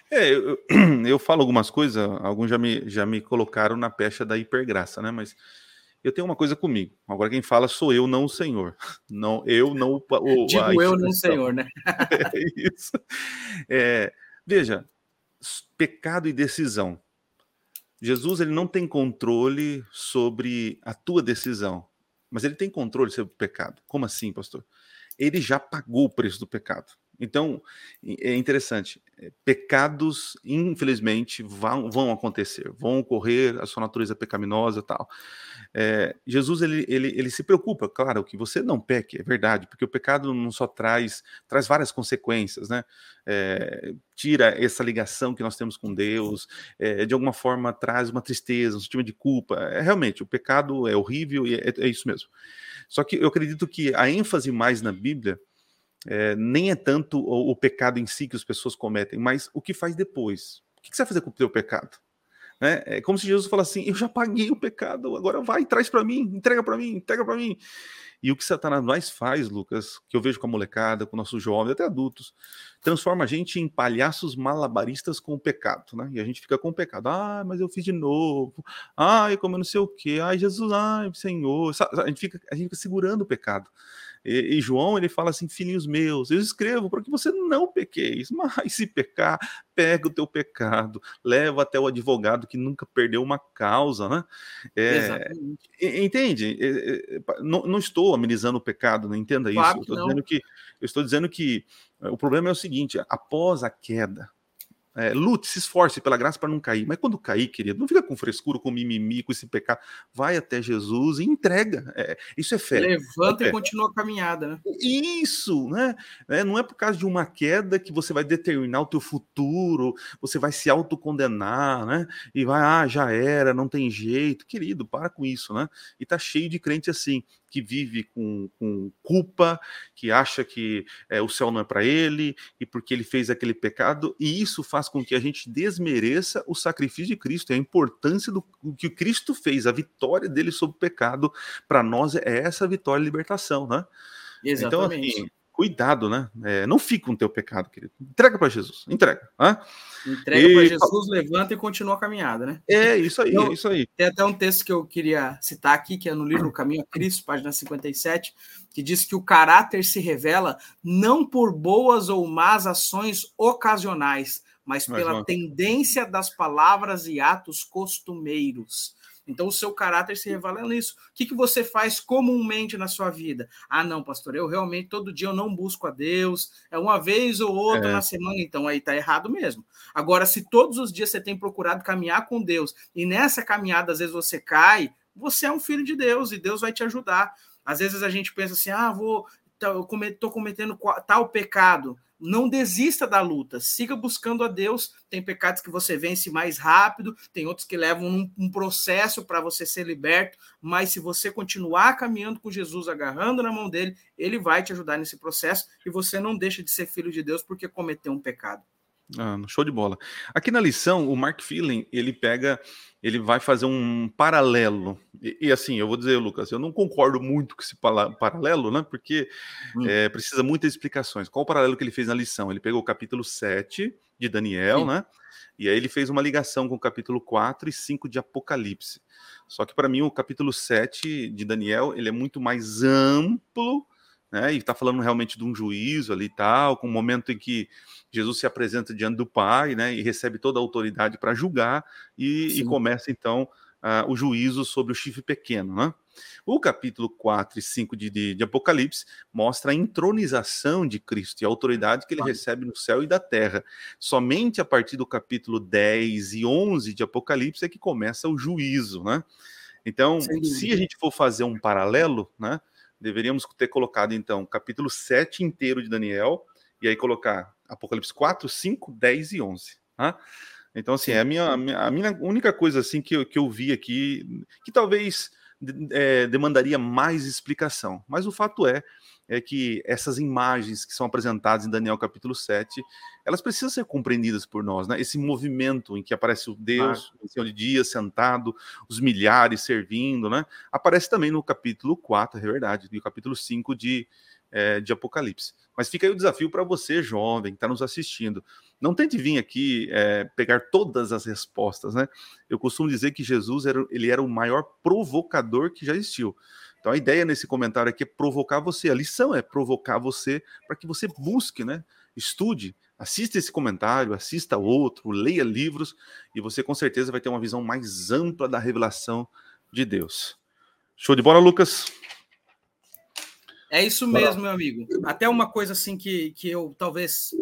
É, 0.09 0.29
é 0.29 0.33
eu, 0.33 0.57
eu, 1.05 1.19
falo 1.19 1.41
algumas 1.41 1.69
coisas, 1.69 1.97
alguns 2.21 2.49
já 2.49 2.57
me, 2.57 2.87
já 2.89 3.05
me 3.05 3.19
colocaram 3.19 3.75
na 3.75 3.89
pecha 3.89 4.23
da 4.23 4.37
hipergraça, 4.37 5.01
né? 5.01 5.11
Mas 5.11 5.35
eu 6.03 6.11
tenho 6.11 6.25
uma 6.25 6.35
coisa 6.35 6.55
comigo. 6.55 6.97
Agora 7.07 7.29
quem 7.29 7.41
fala 7.41 7.67
sou 7.67 7.93
eu, 7.93 8.07
não 8.07 8.25
o 8.25 8.29
Senhor. 8.29 8.75
Não, 9.09 9.43
eu 9.45 9.73
não 9.73 9.93
o. 9.93 10.05
o 10.09 10.45
Digo 10.45 10.81
eu, 10.81 10.97
não 10.97 11.09
o 11.09 11.13
Senhor, 11.13 11.53
né? 11.53 11.67
é 12.33 12.41
isso. 12.55 12.91
É, 13.69 14.11
veja, 14.45 14.87
pecado 15.77 16.27
e 16.27 16.33
decisão. 16.33 16.99
Jesus 18.01 18.39
ele 18.39 18.51
não 18.51 18.65
tem 18.65 18.87
controle 18.87 19.85
sobre 19.91 20.79
a 20.81 20.93
tua 20.93 21.21
decisão, 21.21 21.87
mas 22.31 22.43
ele 22.43 22.55
tem 22.55 22.69
controle 22.69 23.11
sobre 23.11 23.31
o 23.31 23.37
pecado. 23.37 23.81
Como 23.85 24.05
assim, 24.05 24.33
pastor? 24.33 24.65
Ele 25.19 25.39
já 25.39 25.59
pagou 25.59 26.05
o 26.05 26.09
preço 26.09 26.39
do 26.39 26.47
pecado. 26.47 26.93
Então, 27.21 27.61
é 28.19 28.35
interessante. 28.35 28.99
É, 29.19 29.31
pecados, 29.45 30.35
infelizmente, 30.43 31.43
vão, 31.43 31.91
vão 31.91 32.11
acontecer, 32.11 32.71
vão 32.71 32.97
ocorrer, 32.97 33.55
a 33.61 33.67
sua 33.67 33.81
natureza 33.81 34.15
pecaminosa 34.15 34.79
e 34.79 34.83
tal. 34.83 35.07
É, 35.71 36.15
Jesus, 36.25 36.63
ele, 36.63 36.83
ele, 36.87 37.09
ele 37.15 37.29
se 37.29 37.43
preocupa, 37.43 37.87
claro, 37.87 38.23
que 38.23 38.35
você 38.35 38.63
não 38.63 38.79
peque, 38.79 39.21
é 39.21 39.23
verdade, 39.23 39.67
porque 39.67 39.85
o 39.85 39.87
pecado 39.87 40.33
não 40.33 40.51
só 40.51 40.65
traz, 40.65 41.23
traz 41.47 41.67
várias 41.67 41.91
consequências, 41.91 42.67
né? 42.69 42.83
É, 43.23 43.93
tira 44.15 44.55
essa 44.57 44.83
ligação 44.83 45.35
que 45.35 45.43
nós 45.43 45.55
temos 45.55 45.77
com 45.77 45.93
Deus, 45.93 46.47
é, 46.79 47.05
de 47.05 47.13
alguma 47.13 47.33
forma 47.33 47.71
traz 47.71 48.09
uma 48.09 48.21
tristeza, 48.21 48.75
um 48.75 48.79
sentimento 48.79 49.05
de 49.05 49.13
culpa. 49.13 49.55
É, 49.55 49.79
realmente, 49.79 50.23
o 50.23 50.25
pecado 50.25 50.87
é 50.87 50.95
horrível 50.95 51.45
e 51.45 51.53
é, 51.53 51.71
é 51.77 51.87
isso 51.87 52.07
mesmo. 52.07 52.29
Só 52.89 53.03
que 53.03 53.15
eu 53.17 53.27
acredito 53.27 53.67
que 53.67 53.93
a 53.93 54.09
ênfase 54.09 54.51
mais 54.51 54.81
na 54.81 54.91
Bíblia 54.91 55.39
é, 56.07 56.35
nem 56.35 56.71
é 56.71 56.75
tanto 56.75 57.19
o, 57.19 57.51
o, 57.51 57.55
pecado 57.55 57.99
em 57.99 58.07
si 58.07 58.27
que 58.27 58.35
as 58.35 58.43
pessoas 58.43 58.75
cometem, 58.75 59.19
mas 59.19 59.49
o 59.53 59.61
que 59.61 59.73
faz 59.73 59.95
depois. 59.95 60.61
O 60.77 60.81
que, 60.81 60.95
você 60.95 61.03
vai 61.03 61.07
fazer 61.07 61.21
com 61.21 61.29
o 61.29 61.33
teu 61.33 61.49
pecado? 61.49 61.97
Né? 62.59 62.83
É 62.85 63.01
como 63.01 63.17
se 63.17 63.25
Jesus 63.25 63.47
falasse 63.47 63.79
assim: 63.79 63.89
Eu 63.89 63.95
já 63.95 64.07
paguei 64.07 64.51
o 64.51 64.55
pecado, 64.55 65.15
agora 65.15 65.41
vai, 65.41 65.65
traz 65.65 65.89
para 65.89 66.03
mim, 66.03 66.19
entrega 66.33 66.63
para 66.63 66.77
mim, 66.77 66.95
entrega 66.97 67.25
para 67.25 67.35
mim. 67.35 67.57
E 68.23 68.31
o 68.31 68.35
que 68.35 68.45
Satanás 68.45 68.83
mais 68.83 69.09
faz, 69.09 69.49
Lucas, 69.49 69.99
que 70.07 70.15
eu 70.15 70.21
vejo 70.21 70.39
com 70.39 70.45
a 70.45 70.49
molecada, 70.49 71.07
com 71.07 71.17
nossos 71.17 71.41
jovens, 71.41 71.71
até 71.71 71.85
adultos, 71.85 72.35
transforma 72.79 73.23
a 73.23 73.27
gente 73.27 73.59
em 73.59 73.67
palhaços 73.67 74.35
malabaristas 74.35 75.19
com 75.19 75.33
o 75.33 75.39
pecado, 75.39 75.97
né? 75.97 76.07
E 76.13 76.19
a 76.19 76.23
gente 76.23 76.39
fica 76.39 76.55
com 76.55 76.69
o 76.69 76.73
pecado. 76.73 77.07
Ah, 77.07 77.43
mas 77.43 77.59
eu 77.59 77.67
fiz 77.67 77.83
de 77.83 77.91
novo. 77.91 78.63
Como 79.39 79.55
eu 79.55 79.57
não 79.57 79.65
sei 79.65 79.81
o 79.81 79.87
quê. 79.87 80.19
Ai, 80.21 80.37
Jesus, 80.37 80.71
ai, 80.71 81.09
Senhor. 81.15 81.75
A 81.97 82.07
gente 82.07 82.19
fica, 82.19 82.39
a 82.51 82.55
gente 82.55 82.65
fica 82.65 82.75
segurando 82.75 83.21
o 83.21 83.25
pecado. 83.25 83.67
E, 84.23 84.57
e, 84.57 84.61
João 84.61 84.97
ele 84.97 85.09
fala 85.09 85.31
assim: 85.31 85.47
filhinhos 85.47 85.87
meus, 85.87 86.29
eu 86.29 86.39
escrevo 86.39 86.89
para 86.89 87.01
que 87.01 87.09
você 87.09 87.31
não 87.31 87.67
pequeis, 87.67 88.29
mas 88.31 88.73
se 88.73 88.85
pecar, 88.85 89.39
pega 89.73 90.07
o 90.07 90.13
teu 90.13 90.27
pecado, 90.27 91.01
leva 91.23 91.63
até 91.63 91.79
o 91.79 91.87
advogado 91.87 92.47
que 92.47 92.57
nunca 92.57 92.85
perdeu 92.85 93.23
uma 93.23 93.39
causa, 93.39 94.07
né? 94.07 94.23
É, 94.75 95.31
entende? 96.03 96.57
É, 96.59 97.15
é, 97.15 97.41
não, 97.41 97.63
não, 97.63 97.79
estou 97.79 98.13
amenizando 98.13 98.57
o 98.57 98.61
pecado, 98.61 99.09
não 99.09 99.15
entenda 99.15 99.51
claro 99.51 99.81
isso. 99.81 99.91
Eu 99.91 99.95
estou 99.95 100.07
dizendo 100.07 100.23
que 100.23 100.35
eu 100.79 100.85
estou 100.85 101.03
dizendo 101.03 101.29
que 101.29 101.65
o 101.99 102.17
problema 102.17 102.49
é 102.49 102.51
o 102.51 102.55
seguinte: 102.55 102.99
após 103.09 103.63
a 103.63 103.69
queda, 103.69 104.29
é, 104.95 105.13
lute, 105.13 105.47
se 105.47 105.59
esforce 105.59 106.01
pela 106.01 106.17
graça 106.17 106.37
para 106.37 106.49
não 106.49 106.59
cair. 106.59 106.85
Mas 106.85 106.97
quando 106.97 107.17
cair, 107.17 107.47
querido, 107.47 107.79
não 107.79 107.87
fica 107.87 108.03
com 108.03 108.15
frescura, 108.15 108.59
com 108.59 108.71
mimimi, 108.71 109.23
com 109.23 109.31
esse 109.31 109.47
pecado. 109.47 109.79
Vai 110.13 110.37
até 110.37 110.61
Jesus 110.61 111.19
e 111.19 111.23
entrega. 111.23 111.93
É, 111.95 112.17
isso 112.37 112.53
é 112.55 112.57
fé. 112.57 112.79
Levanta 112.79 113.45
é 113.45 113.47
e 113.47 113.51
continua 113.51 113.89
a 113.89 113.93
caminhada, 113.93 114.47
né? 114.47 114.59
Isso, 114.81 115.69
né? 115.69 115.95
É, 116.27 116.43
não 116.43 116.57
é 116.57 116.63
por 116.63 116.75
causa 116.75 116.97
de 116.97 117.05
uma 117.05 117.25
queda 117.25 117.79
que 117.79 117.91
você 117.91 118.13
vai 118.13 118.23
determinar 118.23 118.81
o 118.81 118.85
teu 118.85 118.99
futuro, 118.99 119.93
você 120.19 120.37
vai 120.37 120.51
se 120.51 120.69
autocondenar, 120.69 121.85
né? 121.85 122.07
E 122.35 122.43
vai, 122.43 122.61
ah, 122.61 122.87
já 122.87 123.11
era, 123.11 123.53
não 123.53 123.67
tem 123.67 123.89
jeito. 123.89 124.45
Querido, 124.45 124.85
para 124.85 125.09
com 125.09 125.25
isso, 125.25 125.53
né? 125.53 125.69
E 125.99 126.05
tá 126.05 126.17
cheio 126.17 126.49
de 126.49 126.59
crente 126.59 126.89
assim 126.89 127.23
que 127.51 127.61
vive 127.61 128.05
com, 128.05 128.49
com 128.57 128.91
culpa, 129.03 129.59
que 129.93 130.09
acha 130.09 130.43
que 130.43 130.85
é, 131.09 131.21
o 131.21 131.27
céu 131.27 131.51
não 131.51 131.59
é 131.59 131.63
para 131.63 131.83
ele, 131.83 132.35
e 132.59 132.65
porque 132.65 132.93
ele 132.93 133.03
fez 133.03 133.29
aquele 133.29 133.53
pecado, 133.53 134.15
e 134.17 134.41
isso 134.41 134.63
faz 134.63 134.87
com 134.87 135.03
que 135.03 135.13
a 135.13 135.19
gente 135.19 135.49
desmereça 135.49 136.43
o 136.47 136.55
sacrifício 136.55 137.07
de 137.07 137.17
Cristo, 137.17 137.51
a 137.51 137.57
importância 137.57 138.31
do 138.31 138.41
que 138.77 138.89
Cristo 138.89 139.35
fez, 139.35 139.67
a 139.67 139.71
vitória 139.71 140.29
dele 140.29 140.51
sobre 140.51 140.77
o 140.77 140.79
pecado, 140.79 141.31
para 141.67 141.83
nós 141.83 142.15
é 142.15 142.39
essa 142.39 142.65
vitória 142.65 143.01
e 143.01 143.05
libertação, 143.05 143.67
né? 143.67 143.85
Exatamente. 144.43 145.09
Então, 145.09 145.25
assim, 145.25 145.29
cuidado, 145.61 146.09
né? 146.09 146.27
É, 146.43 146.65
não 146.65 146.79
fica 146.79 147.05
com 147.05 147.11
o 147.11 147.17
teu 147.17 147.29
pecado, 147.29 147.69
querido. 147.69 147.93
Entrega 148.01 148.39
para 148.39 148.49
Jesus, 148.49 148.83
entrega. 148.89 149.29
Né? 149.39 149.55
Entrega 150.07 150.53
para 150.55 150.65
Jesus, 150.65 151.07
levanta 151.07 151.53
e 151.53 151.57
continua 151.57 151.93
a 151.93 151.99
caminhada, 151.99 152.47
né? 152.47 152.61
É, 152.67 152.97
isso 152.97 153.21
aí, 153.21 153.29
então, 153.29 153.45
é 153.45 153.53
isso 153.53 153.67
aí. 153.67 153.85
Tem 153.95 154.07
até 154.07 154.25
um 154.25 154.33
texto 154.33 154.65
que 154.65 154.71
eu 154.71 154.83
queria 154.83 155.37
citar 155.39 155.75
aqui, 155.75 155.99
que 155.99 156.09
é 156.09 156.15
no 156.15 156.25
livro 156.25 156.51
Caminho 156.51 156.81
a 156.81 156.91
Cristo, 156.91 157.23
página 157.23 157.51
57, 157.51 158.33
que 158.73 158.81
diz 158.81 159.05
que 159.05 159.15
o 159.15 159.21
caráter 159.21 159.85
se 159.85 159.99
revela 159.99 160.57
não 160.83 161.23
por 161.23 161.53
boas 161.53 162.09
ou 162.09 162.25
más 162.25 162.65
ações 162.65 163.31
ocasionais, 163.37 164.41
mas 164.65 164.87
pela 164.87 165.23
tendência 165.23 166.07
das 166.07 166.31
palavras 166.31 167.05
e 167.05 167.19
atos 167.19 167.63
costumeiros. 167.63 168.95
Então, 169.27 169.47
o 169.47 169.51
seu 169.51 169.71
caráter 169.71 170.17
se 170.17 170.29
revela 170.29 170.61
nisso. 170.63 170.95
O 170.95 171.13
que, 171.13 171.25
que 171.25 171.35
você 171.35 171.63
faz 171.63 171.99
comumente 171.99 172.77
na 172.77 172.87
sua 172.87 173.09
vida? 173.09 173.47
Ah, 173.69 173.83
não, 173.83 174.03
pastor, 174.03 174.35
eu 174.35 174.47
realmente 174.47 174.89
todo 174.89 175.13
dia 175.13 175.27
eu 175.27 175.33
não 175.33 175.53
busco 175.53 175.87
a 175.87 175.91
Deus, 175.91 176.51
é 176.69 176.77
uma 176.77 176.99
vez 176.99 177.39
ou 177.39 177.55
outra 177.55 177.89
é. 177.89 177.93
na 177.93 178.01
semana, 178.01 178.39
então 178.39 178.67
aí 178.67 178.81
tá 178.81 178.95
errado 178.95 179.29
mesmo. 179.29 179.65
Agora, 179.93 180.25
se 180.25 180.49
todos 180.49 180.77
os 180.77 180.91
dias 180.91 181.09
você 181.09 181.21
tem 181.21 181.37
procurado 181.37 181.83
caminhar 181.83 182.27
com 182.27 182.41
Deus 182.41 182.73
e 182.95 183.05
nessa 183.05 183.43
caminhada 183.43 183.91
às 183.91 183.99
vezes 183.99 184.13
você 184.13 184.39
cai, 184.39 184.93
você 185.15 185.45
é 185.45 185.51
um 185.51 185.59
filho 185.59 185.83
de 185.83 185.95
Deus 185.95 186.31
e 186.31 186.39
Deus 186.39 186.61
vai 186.61 186.73
te 186.73 186.83
ajudar. 186.83 187.33
Às 187.63 187.79
vezes 187.79 188.01
a 188.01 188.09
gente 188.09 188.33
pensa 188.33 188.53
assim: 188.53 188.69
ah, 188.69 188.91
vou 188.91 189.27
estou 189.59 190.31
cometendo 190.31 190.77
tal 191.05 191.29
pecado. 191.29 191.97
Não 192.23 192.47
desista 192.47 193.07
da 193.07 193.19
luta, 193.19 193.59
siga 193.59 193.95
buscando 193.95 194.43
a 194.43 194.47
Deus. 194.47 194.93
Tem 195.09 195.23
pecados 195.23 195.59
que 195.59 195.71
você 195.71 195.97
vence 195.97 196.29
mais 196.29 196.59
rápido, 196.59 197.15
tem 197.33 197.47
outros 197.47 197.65
que 197.65 197.75
levam 197.75 198.07
um, 198.07 198.31
um 198.37 198.51
processo 198.51 199.25
para 199.25 199.41
você 199.41 199.65
ser 199.65 199.87
liberto, 199.87 200.37
mas 200.61 200.91
se 200.91 200.99
você 200.99 201.31
continuar 201.31 201.97
caminhando 201.97 202.39
com 202.39 202.51
Jesus, 202.51 202.87
agarrando 202.87 203.41
na 203.41 203.51
mão 203.51 203.67
dele, 203.67 203.97
ele 204.15 204.37
vai 204.37 204.61
te 204.61 204.71
ajudar 204.71 204.97
nesse 204.97 205.17
processo 205.17 205.67
e 205.83 205.89
você 205.89 206.19
não 206.19 206.37
deixa 206.37 206.61
de 206.61 206.69
ser 206.69 206.85
filho 206.85 207.11
de 207.11 207.23
Deus 207.23 207.41
porque 207.41 207.67
cometeu 207.67 208.13
um 208.13 208.19
pecado. 208.19 208.63
Ah, 209.17 209.37
show 209.47 209.63
de 209.63 209.71
bola. 209.71 209.97
Aqui 210.33 210.51
na 210.51 210.59
lição, 210.59 211.09
o 211.09 211.15
Mark 211.15 211.41
Feeling, 211.41 211.85
ele 211.91 212.13
pega, 212.13 212.59
ele 213.01 213.19
vai 213.19 213.39
fazer 213.39 213.65
um 213.65 214.09
paralelo. 214.09 214.97
E, 215.21 215.37
e, 215.41 215.51
assim, 215.51 215.77
eu 215.77 215.87
vou 215.87 215.97
dizer, 215.97 216.17
Lucas, 216.17 216.51
eu 216.51 216.59
não 216.59 216.71
concordo 216.71 217.19
muito 217.19 217.55
com 217.55 217.61
esse 217.61 217.75
paralelo, 217.75 218.71
né? 218.71 218.85
Porque 218.89 219.27
hum. 219.75 219.85
é, 219.85 220.07
precisa 220.09 220.43
muitas 220.43 220.71
explicações. 220.71 221.27
Qual 221.27 221.43
o 221.43 221.45
paralelo 221.45 221.75
que 221.75 221.83
ele 221.83 221.91
fez 221.91 222.07
na 222.07 222.13
lição? 222.13 222.49
Ele 222.49 222.59
pegou 222.59 222.79
o 222.79 222.85
capítulo 222.85 223.23
7 223.23 223.93
de 224.17 224.29
Daniel, 224.29 224.79
Sim. 224.79 224.87
né? 224.87 225.05
E 225.59 225.69
aí 225.69 225.77
ele 225.77 225.89
fez 225.89 226.09
uma 226.09 226.21
ligação 226.21 226.67
com 226.67 226.75
o 226.75 226.79
capítulo 226.79 227.21
4 227.21 227.69
e 227.69 227.73
5 227.73 228.09
de 228.09 228.17
Apocalipse. 228.17 229.01
Só 229.47 229.65
que 229.65 229.75
para 229.75 229.89
mim 229.89 230.01
o 230.01 230.09
capítulo 230.09 230.51
7 230.51 231.29
de 231.29 231.45
Daniel, 231.45 231.93
ele 231.95 232.09
é 232.09 232.11
muito 232.11 232.39
mais 232.39 232.81
amplo 232.81 233.85
né? 234.31 234.53
E 234.53 234.57
está 234.57 234.73
falando 234.73 235.01
realmente 235.01 235.37
de 235.37 235.43
um 235.43 235.53
juízo 235.53 236.13
ali 236.13 236.25
e 236.25 236.35
tal, 236.35 236.77
com 236.77 236.87
um 236.87 236.91
momento 236.91 237.31
em 237.31 237.37
que 237.37 237.67
Jesus 238.11 238.39
se 238.39 238.45
apresenta 238.45 238.93
diante 238.93 239.17
do 239.17 239.25
Pai, 239.25 239.75
né? 239.75 239.93
E 239.93 240.01
recebe 240.01 240.39
toda 240.39 240.59
a 240.59 240.61
autoridade 240.61 241.17
para 241.17 241.33
julgar 241.33 241.83
e, 242.17 242.59
e, 242.59 242.63
começa 242.63 243.11
então 243.11 243.47
uh, 243.83 244.09
o 244.09 244.15
juízo 244.15 244.63
sobre 244.63 244.93
o 244.93 244.95
chifre 244.95 245.21
pequeno, 245.21 245.75
né? 245.75 245.93
O 246.45 246.59
capítulo 246.59 247.09
4 247.09 247.59
e 247.59 247.61
5 247.61 247.95
de, 247.95 248.09
de, 248.09 248.35
de, 248.35 248.43
Apocalipse 248.43 249.05
mostra 249.33 249.71
a 249.71 249.75
entronização 249.75 250.85
de 250.85 250.99
Cristo 250.99 251.41
e 251.41 251.45
a 251.45 251.47
autoridade 251.47 252.05
que 252.05 252.13
ele 252.13 252.23
recebe 252.23 252.65
no 252.65 252.75
céu 252.75 253.01
e 253.01 253.07
da 253.07 253.19
terra. 253.19 253.63
Somente 253.99 254.59
a 254.59 254.65
partir 254.65 254.97
do 254.97 255.05
capítulo 255.05 255.59
10 255.59 256.33
e 256.33 256.45
11 256.45 256.93
de 256.93 257.03
Apocalipse 257.03 257.63
é 257.63 257.69
que 257.69 257.79
começa 257.79 258.27
o 258.27 258.37
juízo, 258.37 259.03
né? 259.03 259.23
Então, 259.85 260.19
se 260.21 260.71
a 260.71 260.75
gente 260.75 260.95
for 260.97 261.11
fazer 261.11 261.43
um 261.43 261.57
paralelo, 261.57 262.31
né? 262.37 262.59
Deveríamos 263.01 263.45
ter 263.57 263.67
colocado, 263.67 264.13
então, 264.13 264.45
capítulo 264.45 264.89
7 264.89 265.43
inteiro 265.43 265.81
de 265.81 265.89
Daniel, 265.89 266.45
e 266.81 266.87
aí 266.87 266.95
colocar 266.95 267.53
Apocalipse 267.67 268.13
4, 268.13 268.47
5, 268.47 268.91
10 268.91 269.33
e 269.33 269.41
11. 269.41 269.77
Tá? 269.97 270.17
Então, 270.75 270.93
assim, 270.93 271.11
é 271.11 271.19
a 271.19 271.25
minha, 271.25 271.45
a 271.45 271.91
minha 271.91 272.17
única 272.21 272.53
coisa 272.53 272.79
assim 272.79 273.01
que 273.01 273.15
eu, 273.15 273.25
que 273.25 273.37
eu 273.37 273.49
vi 273.49 273.71
aqui, 273.71 274.45
que 274.63 274.71
talvez 274.71 275.31
é, 275.91 276.27
demandaria 276.27 276.77
mais 276.77 277.25
explicação. 277.25 278.03
Mas 278.07 278.25
o 278.25 278.31
fato 278.31 278.65
é 278.67 278.83
é 279.31 279.39
que 279.39 279.81
essas 279.85 280.17
imagens 280.17 280.83
que 280.83 280.93
são 280.93 281.05
apresentadas 281.05 281.65
em 281.65 281.69
Daniel 281.69 281.97
capítulo 281.97 282.35
7, 282.35 282.83
elas 283.25 283.41
precisam 283.41 283.69
ser 283.69 283.85
compreendidas 283.85 284.45
por 284.45 284.61
nós, 284.61 284.89
né? 284.89 284.99
Esse 284.99 285.17
movimento 285.17 285.97
em 285.97 286.03
que 286.03 286.13
aparece 286.13 286.49
o 286.49 286.55
Deus, 286.55 287.13
ah. 287.13 287.17
o 287.23 287.29
Senhor 287.29 287.45
de 287.45 287.53
dia 287.53 287.81
sentado, 287.85 288.53
os 288.89 288.99
milhares 288.99 289.61
servindo, 289.61 290.29
né? 290.29 290.45
Aparece 290.69 291.09
também 291.09 291.31
no 291.31 291.41
capítulo 291.41 291.95
4, 291.95 292.39
é 292.39 292.41
verdade, 292.41 292.89
e 292.91 292.95
no 292.95 293.01
capítulo 293.01 293.33
5 293.33 293.73
de, 293.73 294.05
é, 294.51 294.79
de 294.79 294.91
Apocalipse. 294.91 295.53
Mas 295.77 295.89
fica 295.89 296.05
aí 296.05 296.11
o 296.11 296.15
desafio 296.15 296.49
para 296.49 296.63
você, 296.63 297.01
jovem, 297.01 297.53
que 297.53 297.57
está 297.57 297.67
nos 297.67 297.81
assistindo. 297.81 298.43
Não 298.79 298.93
tente 298.93 299.17
vir 299.17 299.37
aqui 299.37 299.87
é, 299.91 300.25
pegar 300.35 300.59
todas 300.71 301.11
as 301.11 301.25
respostas, 301.25 301.95
né? 301.95 302.07
Eu 302.49 302.59
costumo 302.59 302.89
dizer 302.89 303.11
que 303.11 303.23
Jesus 303.23 303.65
era, 303.65 303.85
ele 303.89 304.09
era 304.09 304.21
o 304.21 304.27
maior 304.27 304.63
provocador 304.83 305.71
que 305.71 305.85
já 305.85 305.95
existiu. 305.95 306.35
Então 306.79 306.91
a 306.91 306.97
ideia 306.97 307.23
nesse 307.23 307.47
comentário 307.47 307.89
aqui 307.89 308.03
é 308.03 308.05
provocar 308.05 308.59
você. 308.59 308.89
A 308.89 308.95
lição 308.95 309.33
é 309.33 309.41
provocar 309.41 309.99
você 309.99 310.43
para 310.67 310.75
que 310.75 310.87
você 310.87 311.07
busque, 311.07 311.63
né? 311.63 311.83
Estude, 312.15 312.75
assista 312.99 313.37
esse 313.37 313.51
comentário, 313.51 314.13
assista 314.13 314.57
outro, 314.57 315.09
leia 315.11 315.43
livros 315.43 315.95
e 316.35 316.41
você 316.41 316.61
com 316.61 316.75
certeza 316.75 317.11
vai 317.11 317.21
ter 317.21 317.29
uma 317.29 317.39
visão 317.39 317.63
mais 317.63 318.11
ampla 318.11 318.49
da 318.49 318.59
revelação 318.59 319.27
de 319.71 319.85
Deus. 319.85 320.35
Show 320.97 321.15
de 321.15 321.21
bola, 321.21 321.39
Lucas? 321.39 321.85
É 323.71 323.81
isso 323.81 324.05
mesmo, 324.05 324.41
meu 324.41 324.51
amigo. 324.51 324.85
Até 325.05 325.29
uma 325.29 325.49
coisa 325.49 325.71
assim 325.71 325.97
que, 325.97 326.31
que 326.31 326.49
eu 326.49 326.75
talvez 326.77 327.33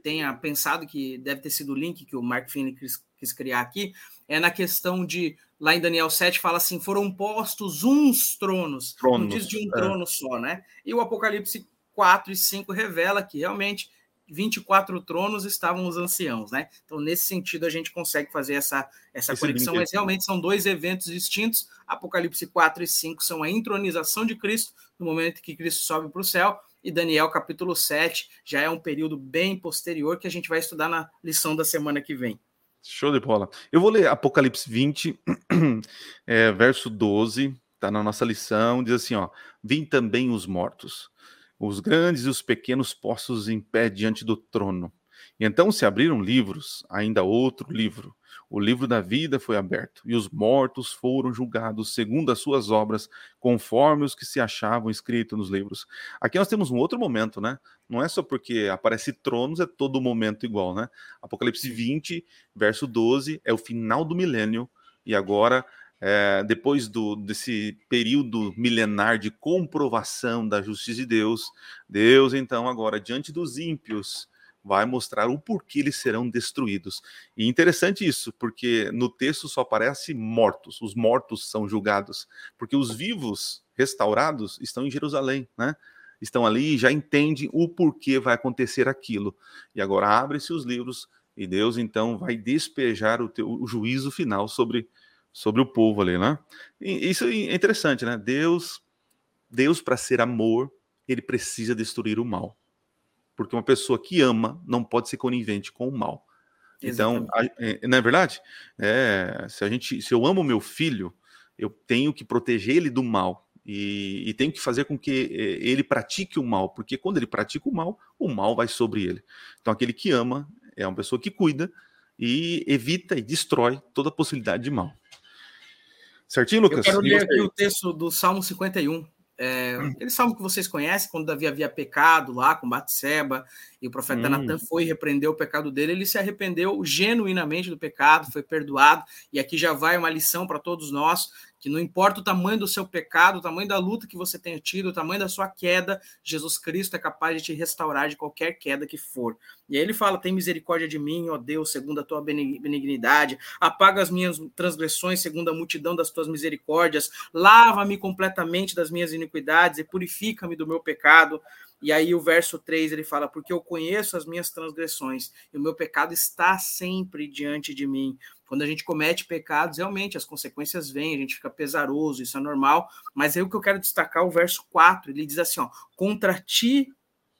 tenha 0.00 0.32
pensado 0.32 0.86
que 0.86 1.18
deve 1.18 1.40
ter 1.40 1.50
sido 1.50 1.72
o 1.72 1.74
link 1.74 2.04
que 2.04 2.14
o 2.14 2.22
Mark 2.22 2.48
Finney 2.48 2.72
quis, 2.72 3.04
quis 3.18 3.32
criar 3.32 3.62
aqui, 3.62 3.92
é 4.28 4.38
na 4.38 4.52
questão 4.52 5.04
de 5.04 5.36
lá 5.58 5.74
em 5.74 5.80
Daniel 5.80 6.08
7 6.08 6.38
fala 6.38 6.58
assim: 6.58 6.78
foram 6.78 7.10
postos 7.10 7.82
uns 7.82 8.36
tronos, 8.36 8.94
tronos 8.94 9.20
não 9.20 9.26
diz 9.26 9.48
de 9.48 9.58
um 9.58 9.68
é. 9.68 9.72
trono 9.72 10.06
só, 10.06 10.38
né? 10.38 10.62
E 10.84 10.94
o 10.94 11.00
Apocalipse 11.00 11.66
4 11.94 12.30
e 12.30 12.36
5 12.36 12.72
revela 12.72 13.20
que 13.20 13.38
realmente 13.38 13.90
24 14.28 15.00
tronos 15.02 15.44
estavam 15.44 15.86
os 15.86 15.96
anciãos, 15.96 16.50
né? 16.50 16.68
Então, 16.84 17.00
nesse 17.00 17.26
sentido, 17.26 17.66
a 17.66 17.70
gente 17.70 17.92
consegue 17.92 18.30
fazer 18.30 18.54
essa, 18.54 18.88
essa 19.14 19.36
conexão, 19.36 19.74
mas 19.74 19.92
realmente 19.92 20.24
são 20.24 20.40
dois 20.40 20.66
eventos 20.66 21.06
distintos. 21.06 21.68
Apocalipse 21.86 22.46
4 22.46 22.82
e 22.82 22.86
5 22.86 23.22
são 23.22 23.42
a 23.42 23.50
entronização 23.50 24.26
de 24.26 24.34
Cristo, 24.34 24.72
no 24.98 25.06
momento 25.06 25.42
que 25.42 25.56
Cristo 25.56 25.84
sobe 25.84 26.08
para 26.08 26.20
o 26.20 26.24
céu, 26.24 26.58
e 26.82 26.90
Daniel 26.90 27.28
capítulo 27.30 27.74
7 27.74 28.28
já 28.44 28.60
é 28.60 28.70
um 28.70 28.78
período 28.78 29.16
bem 29.16 29.58
posterior 29.58 30.18
que 30.18 30.26
a 30.26 30.30
gente 30.30 30.48
vai 30.48 30.58
estudar 30.58 30.88
na 30.88 31.10
lição 31.22 31.54
da 31.54 31.64
semana 31.64 32.00
que 32.00 32.14
vem. 32.14 32.38
Show 32.82 33.12
de 33.12 33.18
bola. 33.18 33.48
Eu 33.72 33.80
vou 33.80 33.90
ler 33.90 34.06
Apocalipse 34.06 34.70
20, 34.70 35.18
é, 36.26 36.52
verso 36.52 36.88
12, 36.88 37.54
tá 37.80 37.90
na 37.90 38.02
nossa 38.02 38.24
lição, 38.24 38.82
diz 38.84 38.94
assim, 38.94 39.16
ó: 39.16 39.28
Vim 39.62 39.84
também 39.84 40.30
os 40.30 40.46
mortos, 40.46 41.10
os 41.58 41.80
grandes 41.80 42.24
e 42.24 42.28
os 42.28 42.42
pequenos 42.42 42.92
postos 42.92 43.48
em 43.48 43.60
pé 43.60 43.88
diante 43.88 44.24
do 44.24 44.36
trono. 44.36 44.92
E 45.38 45.44
então 45.44 45.70
se 45.70 45.84
abriram 45.84 46.20
livros, 46.20 46.84
ainda 46.88 47.22
outro 47.22 47.72
livro. 47.72 48.14
O 48.48 48.60
livro 48.60 48.86
da 48.86 49.00
vida 49.00 49.40
foi 49.40 49.56
aberto, 49.56 50.02
e 50.04 50.14
os 50.14 50.28
mortos 50.28 50.92
foram 50.92 51.32
julgados 51.32 51.94
segundo 51.94 52.30
as 52.30 52.38
suas 52.38 52.70
obras, 52.70 53.08
conforme 53.40 54.04
os 54.04 54.14
que 54.14 54.24
se 54.24 54.40
achavam 54.40 54.88
escritos 54.90 55.36
nos 55.36 55.50
livros. 55.50 55.86
Aqui 56.20 56.38
nós 56.38 56.48
temos 56.48 56.70
um 56.70 56.76
outro 56.76 56.98
momento, 56.98 57.40
né? 57.40 57.58
Não 57.88 58.02
é 58.02 58.08
só 58.08 58.22
porque 58.22 58.68
aparece 58.70 59.12
tronos, 59.12 59.58
é 59.58 59.66
todo 59.66 60.00
momento 60.00 60.46
igual, 60.46 60.74
né? 60.74 60.88
Apocalipse 61.20 61.68
20, 61.68 62.24
verso 62.54 62.86
12, 62.86 63.40
é 63.44 63.52
o 63.52 63.58
final 63.58 64.04
do 64.04 64.14
milênio, 64.14 64.68
e 65.04 65.14
agora 65.14 65.64
é, 66.00 66.44
depois 66.44 66.88
do, 66.88 67.16
desse 67.16 67.78
período 67.88 68.52
milenar 68.56 69.18
de 69.18 69.30
comprovação 69.30 70.46
da 70.46 70.60
justiça 70.60 71.00
de 71.00 71.06
Deus, 71.06 71.50
Deus, 71.88 72.34
então, 72.34 72.68
agora, 72.68 73.00
diante 73.00 73.32
dos 73.32 73.58
ímpios, 73.58 74.28
vai 74.66 74.84
mostrar 74.84 75.28
o 75.28 75.38
porquê 75.38 75.78
eles 75.78 75.94
serão 75.94 76.28
destruídos. 76.28 77.00
E 77.36 77.46
interessante 77.46 78.04
isso, 78.04 78.32
porque 78.32 78.90
no 78.92 79.08
texto 79.08 79.48
só 79.48 79.60
aparece 79.60 80.12
mortos, 80.12 80.82
os 80.82 80.92
mortos 80.92 81.48
são 81.48 81.68
julgados, 81.68 82.26
porque 82.58 82.74
os 82.74 82.92
vivos 82.92 83.62
restaurados 83.74 84.58
estão 84.60 84.84
em 84.84 84.90
Jerusalém, 84.90 85.48
né? 85.56 85.76
Estão 86.20 86.44
ali 86.44 86.74
e 86.74 86.78
já 86.78 86.90
entendem 86.90 87.48
o 87.52 87.68
porquê 87.68 88.18
vai 88.18 88.34
acontecer 88.34 88.88
aquilo. 88.88 89.36
E 89.74 89.80
agora 89.80 90.08
abre-se 90.08 90.52
os 90.52 90.64
livros 90.64 91.06
e 91.36 91.46
Deus 91.46 91.76
então 91.76 92.18
vai 92.18 92.36
despejar 92.36 93.22
o, 93.22 93.28
teu, 93.28 93.48
o 93.48 93.66
juízo 93.68 94.10
final 94.10 94.48
sobre, 94.48 94.88
sobre 95.36 95.60
o 95.60 95.66
povo 95.66 96.00
ali, 96.00 96.16
né? 96.16 96.38
E 96.80 97.10
isso 97.10 97.24
é 97.24 97.54
interessante, 97.54 98.04
né? 98.04 98.16
Deus, 98.16 98.80
Deus 99.50 99.82
para 99.82 99.96
ser 99.96 100.20
amor, 100.20 100.72
ele 101.06 101.20
precisa 101.20 101.74
destruir 101.74 102.18
o 102.18 102.24
mal 102.24 102.56
porque 103.36 103.54
uma 103.54 103.62
pessoa 103.62 104.02
que 104.02 104.20
ama 104.22 104.60
não 104.66 104.82
pode 104.82 105.08
ser 105.08 105.18
conivente 105.18 105.70
com 105.70 105.86
o 105.88 105.96
mal. 105.96 106.26
Então, 106.82 107.26
a, 107.32 107.44
é, 107.58 107.86
não 107.86 107.98
é 107.98 108.00
verdade? 108.00 108.40
É, 108.78 109.46
se 109.48 109.62
a 109.62 109.68
gente, 109.68 110.00
se 110.02 110.12
eu 110.12 110.26
amo 110.26 110.42
meu 110.42 110.60
filho, 110.60 111.14
eu 111.58 111.70
tenho 111.70 112.12
que 112.12 112.24
proteger 112.24 112.76
ele 112.76 112.90
do 112.90 113.02
mal 113.02 113.48
e, 113.64 114.24
e 114.26 114.34
tenho 114.34 114.52
que 114.52 114.60
fazer 114.60 114.84
com 114.84 114.98
que 114.98 115.10
é, 115.10 115.68
ele 115.68 115.84
pratique 115.84 116.38
o 116.38 116.44
mal, 116.44 116.70
porque 116.70 116.96
quando 116.96 117.18
ele 117.18 117.26
pratica 117.26 117.68
o 117.68 117.74
mal, 117.74 117.98
o 118.18 118.28
mal 118.28 118.56
vai 118.56 118.68
sobre 118.68 119.04
ele. 119.04 119.22
Então, 119.60 119.72
aquele 119.72 119.92
que 119.92 120.10
ama 120.10 120.48
é 120.76 120.86
uma 120.86 120.96
pessoa 120.96 121.20
que 121.20 121.30
cuida 121.30 121.70
e 122.18 122.64
evita 122.66 123.16
e 123.16 123.22
destrói 123.22 123.80
toda 123.92 124.08
a 124.08 124.12
possibilidade 124.12 124.62
de 124.64 124.70
mal. 124.70 124.92
Certinho, 126.28 126.62
Lucas? 126.62 126.78
Eu 126.78 126.84
quero 126.84 127.00
ler 127.00 127.22
aqui 127.22 127.40
o 127.40 127.48
texto 127.48 127.92
do 127.92 128.10
Salmo 128.10 128.42
51. 128.42 129.06
É, 129.38 129.76
hum. 129.78 129.90
aquele 129.90 130.10
salmo 130.10 130.34
que 130.34 130.42
vocês 130.42 130.66
conhecem, 130.66 131.10
quando 131.10 131.26
Davi 131.26 131.46
havia 131.46 131.68
pecado 131.68 132.32
lá 132.32 132.54
com 132.54 132.68
Batseba, 132.68 133.44
e 133.82 133.86
o 133.86 133.90
profeta 133.90 134.26
hum. 134.26 134.30
Natan 134.30 134.58
foi 134.58 134.82
e 134.82 134.86
repreendeu 134.86 135.32
o 135.32 135.34
pecado 135.34 135.70
dele, 135.70 135.92
ele 135.92 136.06
se 136.06 136.16
arrependeu 136.16 136.82
genuinamente 136.82 137.68
do 137.68 137.76
pecado, 137.76 138.32
foi 138.32 138.42
perdoado, 138.42 139.04
e 139.30 139.38
aqui 139.38 139.58
já 139.58 139.74
vai 139.74 139.98
uma 139.98 140.08
lição 140.08 140.46
para 140.46 140.58
todos 140.58 140.90
nós, 140.90 141.30
que 141.66 141.70
não 141.70 141.80
importa 141.80 142.20
o 142.20 142.22
tamanho 142.22 142.60
do 142.60 142.68
seu 142.68 142.86
pecado, 142.86 143.38
o 143.38 143.40
tamanho 143.40 143.66
da 143.66 143.76
luta 143.76 144.06
que 144.06 144.16
você 144.16 144.38
tenha 144.38 144.60
tido, 144.60 144.90
o 144.90 144.92
tamanho 144.92 145.18
da 145.18 145.28
sua 145.28 145.48
queda, 145.48 146.00
Jesus 146.22 146.56
Cristo 146.58 146.94
é 146.94 146.98
capaz 147.00 147.36
de 147.38 147.46
te 147.46 147.52
restaurar 147.54 148.08
de 148.08 148.14
qualquer 148.14 148.52
queda 148.52 148.86
que 148.86 148.96
for. 148.96 149.36
E 149.68 149.76
aí 149.76 149.82
ele 149.82 149.92
fala: 149.92 150.16
tem 150.16 150.32
misericórdia 150.32 150.86
de 150.86 150.96
mim, 150.96 151.28
ó 151.28 151.36
Deus, 151.36 151.72
segundo 151.72 151.98
a 151.98 152.04
tua 152.04 152.22
benignidade, 152.22 153.36
apaga 153.60 154.00
as 154.00 154.10
minhas 154.10 154.40
transgressões 154.54 155.18
segundo 155.18 155.48
a 155.50 155.52
multidão 155.52 155.96
das 155.96 156.08
tuas 156.08 156.28
misericórdias, 156.28 157.10
lava-me 157.34 157.98
completamente 157.98 158.72
das 158.72 158.88
minhas 158.88 159.12
iniquidades 159.12 159.80
e 159.80 159.84
purifica-me 159.84 160.54
do 160.54 160.68
meu 160.68 160.78
pecado. 160.78 161.42
E 161.82 161.92
aí 161.92 162.14
o 162.14 162.20
verso 162.20 162.58
3 162.58 162.92
ele 162.92 163.04
fala: 163.04 163.28
Porque 163.28 163.52
eu 163.52 163.60
conheço 163.60 164.16
as 164.16 164.24
minhas 164.24 164.50
transgressões, 164.50 165.32
e 165.52 165.58
o 165.58 165.60
meu 165.60 165.74
pecado 165.74 166.14
está 166.14 166.58
sempre 166.58 167.26
diante 167.26 167.74
de 167.74 167.86
mim. 167.86 168.16
Quando 168.46 168.62
a 168.62 168.66
gente 168.66 168.84
comete 168.84 169.24
pecados, 169.24 169.78
realmente 169.78 170.16
as 170.16 170.24
consequências 170.24 170.90
vêm, 170.90 171.14
a 171.14 171.18
gente 171.18 171.34
fica 171.34 171.50
pesaroso, 171.50 172.22
isso 172.22 172.38
é 172.38 172.40
normal. 172.40 172.88
Mas 173.14 173.36
aí 173.36 173.42
o 173.42 173.50
que 173.50 173.56
eu 173.56 173.60
quero 173.60 173.78
destacar 173.78 174.22
é 174.22 174.26
o 174.26 174.30
verso 174.30 174.64
4, 174.70 175.10
ele 175.10 175.26
diz 175.26 175.38
assim: 175.38 175.60
ó, 175.60 175.68
contra 175.96 176.34
ti, 176.34 176.92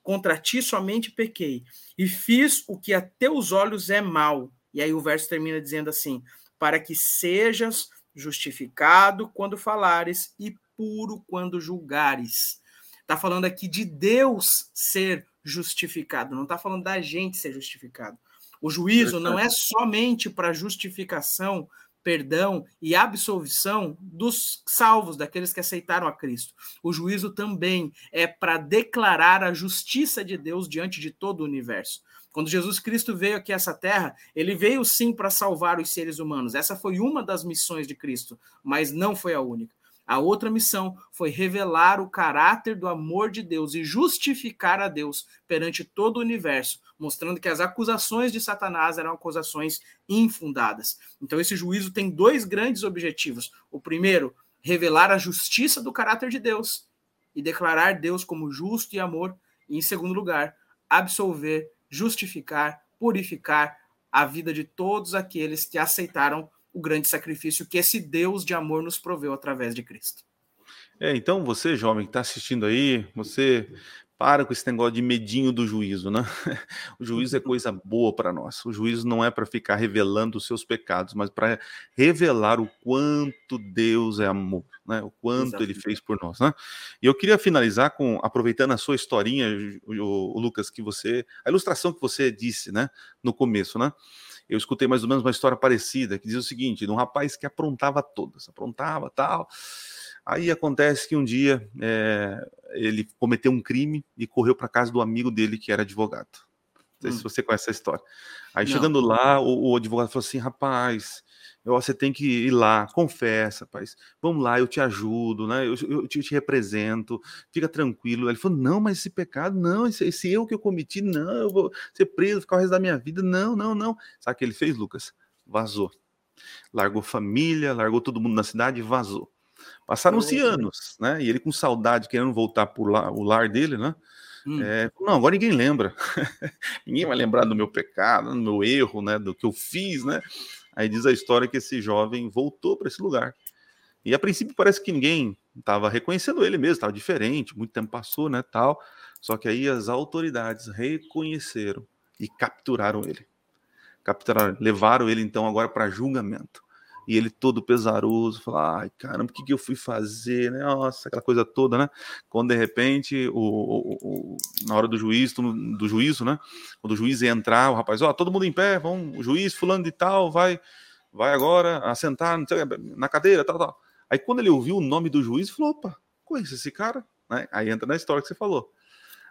contra 0.03 0.37
ti 0.37 0.61
somente 0.61 1.11
pequei, 1.11 1.65
e 1.97 2.07
fiz 2.07 2.65
o 2.67 2.79
que 2.79 2.93
a 2.93 3.01
teus 3.01 3.53
olhos 3.53 3.89
é 3.89 4.01
mal. 4.01 4.53
E 4.75 4.83
aí 4.83 4.93
o 4.93 5.01
verso 5.01 5.29
termina 5.29 5.61
dizendo 5.61 5.89
assim: 5.89 6.23
para 6.59 6.81
que 6.81 6.95
sejas 6.95 7.89
justificado 8.15 9.29
quando 9.29 9.57
falares 9.57 10.35
e 10.39 10.57
puro 10.77 11.25
quando 11.29 11.61
julgares. 11.61 12.61
Está 13.01 13.17
falando 13.17 13.45
aqui 13.45 13.69
de 13.69 13.85
Deus 13.85 14.71
ser 14.75 15.27
justificado, 15.45 16.35
não 16.35 16.43
está 16.43 16.59
falando 16.59 16.83
da 16.83 17.01
gente 17.01 17.37
ser 17.37 17.53
justificado. 17.53 18.19
O 18.61 18.71
juízo 18.71 19.21
não 19.21 19.39
é 19.39 19.49
somente 19.49 20.31
para 20.31 20.53
justificação, 20.53 21.69
perdão 22.03 22.65
e 22.81 22.95
absolvição 22.95 23.97
dos 24.01 24.63
salvos, 24.65 25.17
daqueles 25.17 25.53
que 25.53 25.59
aceitaram 25.59 26.07
a 26.07 26.13
Cristo. 26.13 26.55
O 26.83 26.93
juízo 26.93 27.33
também 27.33 27.93
é 28.13 28.29
para 28.29 28.59
declarar 28.59 29.43
a 29.43 29.53
justiça 29.53 30.25
de 30.25 30.39
Deus 30.39 30.69
diante 30.69 31.01
de 31.01 31.11
todo 31.11 31.41
o 31.41 31.45
universo. 31.45 32.01
Quando 32.31 32.49
Jesus 32.49 32.79
Cristo 32.79 33.17
veio 33.17 33.37
aqui 33.37 33.53
a 33.53 33.57
essa 33.57 33.75
terra, 33.75 34.15
ele 34.35 34.55
veio 34.55 34.85
sim 34.85 35.13
para 35.13 35.31
salvar 35.31 35.81
os 35.81 35.91
seres 35.91 36.19
humanos. 36.19 36.55
Essa 36.55 36.77
foi 36.77 37.01
uma 37.01 37.25
das 37.25 37.43
missões 37.43 37.87
de 37.87 37.95
Cristo, 37.95 38.39
mas 38.63 38.93
não 38.93 39.17
foi 39.17 39.35
a 39.35 39.41
única. 39.41 39.75
A 40.07 40.19
outra 40.19 40.49
missão 40.49 40.97
foi 41.11 41.31
revelar 41.31 42.01
o 42.01 42.09
caráter 42.09 42.77
do 42.77 42.87
amor 42.87 43.31
de 43.31 43.43
Deus 43.43 43.75
e 43.75 43.83
justificar 43.83 44.81
a 44.81 44.87
Deus 44.87 45.27
perante 45.49 45.83
todo 45.83 46.19
o 46.19 46.21
universo, 46.21 46.81
mostrando 46.97 47.41
que 47.41 47.49
as 47.49 47.59
acusações 47.59 48.31
de 48.31 48.41
Satanás 48.41 48.99
eram 48.99 49.13
acusações 49.13 49.81
infundadas. 50.09 50.99
Então, 51.21 51.41
esse 51.41 51.57
juízo 51.57 51.93
tem 51.93 52.09
dois 52.09 52.45
grandes 52.45 52.85
objetivos. 52.85 53.51
O 53.71 53.81
primeiro, 53.81 54.35
revelar 54.63 55.11
a 55.11 55.19
justiça 55.19 55.83
do 55.83 55.93
caráter 55.93 56.29
de 56.29 56.39
Deus 56.39 56.89
e 57.35 57.43
declarar 57.43 58.01
Deus 58.01 58.25
como 58.25 58.51
justo 58.51 58.95
e 58.95 59.01
amor. 59.01 59.37
E, 59.69 59.77
em 59.77 59.83
segundo 59.83 60.15
lugar, 60.15 60.57
absolver, 60.89 61.71
justificar, 61.91 62.81
purificar 62.99 63.77
a 64.11 64.25
vida 64.25 64.53
de 64.55 64.63
todos 64.63 65.15
aqueles 65.15 65.65
que 65.65 65.79
aceitaram 65.79 66.49
o 66.77 66.81
grande 66.81 67.09
sacrifício 67.09 67.65
que 67.65 67.79
esse 67.79 67.99
Deus 67.99 68.45
de 68.45 68.53
amor 68.53 68.83
nos 68.83 68.99
proveu 68.99 69.33
através 69.33 69.75
de 69.75 69.83
Cristo. 69.83 70.23
É, 71.01 71.17
então 71.17 71.43
você, 71.43 71.75
jovem, 71.75 72.05
que 72.05 72.11
está 72.11 72.21
assistindo 72.21 72.67
aí, 72.67 73.07
você 73.15 73.67
para 74.19 74.45
com 74.45 74.53
esse 74.53 74.67
negócio 74.67 74.93
de 74.93 75.03
medinho 75.03 75.53
do 75.53 75.67
juízo, 75.67 76.11
né? 76.11 76.21
O 76.99 77.05
juízo 77.05 77.37
é 77.37 77.41
coisa 77.41 77.71
boa 77.71 78.15
para 78.15 78.33
nós. 78.33 78.65
O 78.65 78.73
juízo 78.73 79.07
não 79.07 79.25
é 79.25 79.31
para 79.31 79.45
ficar 79.45 79.77
revelando 79.77 80.39
os 80.39 80.47
seus 80.47 80.65
pecados, 80.65 81.13
mas 81.13 81.29
para 81.29 81.59
revelar 81.97 82.59
o 82.61 82.69
quanto 82.83 83.59
Deus 83.59 84.19
é 84.19 84.27
amor, 84.27 84.65
né? 84.87 85.03
O 85.03 85.11
quanto 85.11 85.49
Exatamente. 85.49 85.73
ele 85.73 85.81
fez 85.81 86.01
por 86.01 86.19
nós, 86.23 86.41
né? 86.41 86.53
E 87.03 87.07
eu 87.07 87.15
queria 87.15 87.39
finalizar 87.39 87.95
com 87.95 88.19
aproveitando 88.23 88.73
a 88.73 88.79
sua 88.79 88.97
historinha, 88.97 89.49
o, 89.87 90.37
o 90.37 90.41
Lucas, 90.41 90.71
que 90.71 90.83
você, 90.83 91.25
a 91.45 91.51
ilustração 91.51 91.93
que 91.93 92.01
você 92.01 92.31
disse, 92.31 92.73
né, 92.73 92.89
no 93.23 93.35
começo, 93.35 93.79
né? 93.79 93.93
Eu 94.49 94.57
escutei 94.57 94.87
mais 94.87 95.03
ou 95.03 95.09
menos 95.09 95.25
uma 95.25 95.31
história 95.31 95.57
parecida, 95.57 96.19
que 96.19 96.29
diz 96.29 96.37
o 96.37 96.43
seguinte, 96.43 96.87
de 96.87 96.91
um 96.91 96.95
rapaz 96.95 97.37
que 97.37 97.47
aprontava 97.47 98.03
todas, 98.03 98.49
aprontava 98.49 99.11
tal. 99.11 99.49
Aí 100.25 100.51
acontece 100.51 101.09
que 101.09 101.17
um 101.17 101.25
dia 101.25 101.69
é, 101.81 102.51
ele 102.73 103.09
cometeu 103.19 103.53
um 103.53 103.61
crime 103.61 104.05
e 104.17 104.27
correu 104.27 104.55
para 104.55 104.69
casa 104.69 104.91
do 104.91 105.01
amigo 105.01 105.31
dele 105.31 105.59
que 105.59 105.71
era 105.71 105.83
advogado. 105.83 106.29
Não 106.75 106.83
sei 107.03 107.11
hum. 107.11 107.17
se 107.17 107.23
você 107.23 107.43
conhece 107.43 107.65
essa 107.65 107.79
história. 107.79 108.03
Aí 108.55 108.65
Não. 108.65 108.73
chegando 108.73 109.01
lá, 109.01 109.41
o, 109.41 109.71
o 109.71 109.77
advogado 109.77 110.09
falou 110.09 110.27
assim, 110.27 110.39
rapaz, 110.39 111.23
você 111.75 111.93
tem 111.93 112.13
que 112.13 112.47
ir 112.47 112.51
lá, 112.51 112.87
confessa, 112.95 113.65
rapaz. 113.65 113.97
Vamos 114.23 114.43
lá, 114.43 114.59
eu 114.59 114.69
te 114.69 114.81
ajudo, 114.81 115.49
né? 115.49 115.67
Eu, 115.67 115.75
eu 115.89 116.07
te, 116.07 116.21
te, 116.21 116.33
represento, 116.33 117.21
fica 117.51 117.69
tranquilo. 117.69 118.31
Ele 118.31 118.39
falou: 118.39 118.57
não, 118.57 118.81
mas 118.81 118.99
esse 118.99 119.11
pecado, 119.11 119.59
não, 119.59 119.87
esse, 119.87 120.05
esse 120.05 120.31
eu 120.31 120.47
que 120.47 120.55
eu 120.55 120.59
cometi, 120.59 121.03
não, 121.03 121.33
eu 121.33 121.51
vou 121.51 121.73
ser 121.93 122.07
preso, 122.07 122.41
ficar 122.43 122.57
o 122.57 122.59
resto 122.61 122.71
da 122.71 122.79
minha 122.79 122.97
vida. 122.97 123.23
Não, 123.23 123.57
não, 123.57 123.75
não. 123.75 123.97
Sabe 124.21 124.37
o 124.37 124.39
que 124.39 124.45
ele 124.45 124.55
fez, 124.55 124.77
Lucas? 124.77 125.13
Vazou. 125.45 125.91
Largou 126.73 127.03
família, 127.03 127.73
largou 127.73 128.01
todo 128.01 128.21
mundo 128.21 128.35
na 128.35 128.45
cidade 128.45 128.79
e 128.81 128.83
vazou. 128.83 129.31
Passaram-se 129.87 130.39
anos, 130.39 130.97
né? 131.01 131.21
E 131.23 131.29
ele 131.29 131.41
com 131.41 131.51
saudade, 131.51 132.09
querendo 132.09 132.33
voltar 132.33 132.67
para 132.67 132.83
o 132.83 133.23
lar 133.23 133.49
dele, 133.49 133.77
né? 133.77 133.95
Hum. 134.47 134.63
É, 134.63 134.91
não, 135.01 135.15
agora 135.15 135.33
ninguém 135.33 135.51
lembra. 135.51 135.93
ninguém 136.87 137.05
vai 137.05 137.17
lembrar 137.17 137.45
do 137.45 137.55
meu 137.55 137.67
pecado, 137.67 138.31
do 138.31 138.37
meu 138.37 138.63
erro, 138.63 139.03
né? 139.03 139.19
Do 139.19 139.35
que 139.35 139.45
eu 139.45 139.53
fiz, 139.53 140.05
né? 140.05 140.23
Aí 140.77 140.89
diz 140.89 141.07
a 141.07 141.13
história 141.13 141.49
que 141.49 141.57
esse 141.57 141.81
jovem 141.81 142.29
voltou 142.29 142.77
para 142.77 142.89
esse 142.89 143.03
lugar. 143.03 143.35
E 144.05 144.15
a 144.15 144.19
princípio 144.19 144.55
parece 144.55 144.83
que 144.83 144.93
ninguém 144.93 145.37
estava 145.57 145.89
reconhecendo 145.89 146.45
ele 146.45 146.59
mesmo, 146.59 146.75
estava 146.75 146.93
diferente, 146.93 147.57
muito 147.57 147.73
tempo 147.73 147.91
passou, 147.91 148.29
né, 148.29 148.43
tal. 148.43 148.79
Só 149.21 149.37
que 149.37 149.49
aí 149.49 149.67
as 149.69 149.89
autoridades 149.89 150.69
reconheceram 150.69 151.85
e 152.21 152.29
capturaram 152.29 153.01
ele. 153.01 153.27
Capturaram, 154.05 154.57
levaram 154.61 155.09
ele 155.09 155.23
então 155.23 155.49
agora 155.49 155.69
para 155.69 155.91
julgamento 155.91 156.66
e 157.07 157.17
ele 157.17 157.31
todo 157.31 157.63
pesaroso, 157.63 158.43
fala, 158.43 158.81
ai 158.81 158.91
caramba, 158.99 159.31
o 159.31 159.33
que, 159.33 159.45
que 159.45 159.53
eu 159.53 159.59
fui 159.59 159.77
fazer, 159.77 160.51
né? 160.51 160.59
Nossa, 160.59 161.09
aquela 161.09 161.23
coisa 161.23 161.45
toda, 161.45 161.79
né? 161.79 161.89
Quando 162.29 162.49
de 162.49 162.57
repente, 162.57 163.29
o, 163.29 163.39
o, 163.39 163.99
o 164.03 164.37
na 164.67 164.75
hora 164.75 164.89
do 164.89 164.99
juízo, 164.99 165.43
do 165.77 165.89
juízo, 165.89 166.25
né? 166.25 166.39
Quando 166.81 166.93
o 166.93 166.97
juiz 166.97 167.23
ia 167.23 167.31
entrar, 167.31 167.71
o 167.71 167.75
rapaz, 167.75 168.03
ó, 168.03 168.13
todo 168.13 168.31
mundo 168.33 168.45
em 168.45 168.53
pé, 168.53 168.79
vamos, 168.79 169.19
o 169.19 169.23
juiz 169.23 169.55
fulano 169.55 169.85
de 169.85 169.93
tal, 169.93 170.31
vai, 170.31 170.61
vai 171.13 171.33
agora 171.33 171.79
assentar 171.79 172.39
na 172.97 173.09
cadeira, 173.09 173.45
tal, 173.45 173.59
tal. 173.59 173.81
Aí 174.11 174.19
quando 174.19 174.41
ele 174.41 174.51
ouviu 174.51 174.77
o 174.77 174.81
nome 174.81 175.09
do 175.09 175.23
juiz, 175.23 175.51
falou, 175.51 175.73
opa, 175.73 175.97
conheço 176.25 176.55
esse 176.55 176.71
cara, 176.71 177.05
né? 177.31 177.47
Aí 177.53 177.71
entra 177.71 177.87
na 177.87 177.97
história 177.97 178.21
que 178.21 178.29
você 178.29 178.35
falou. 178.35 178.73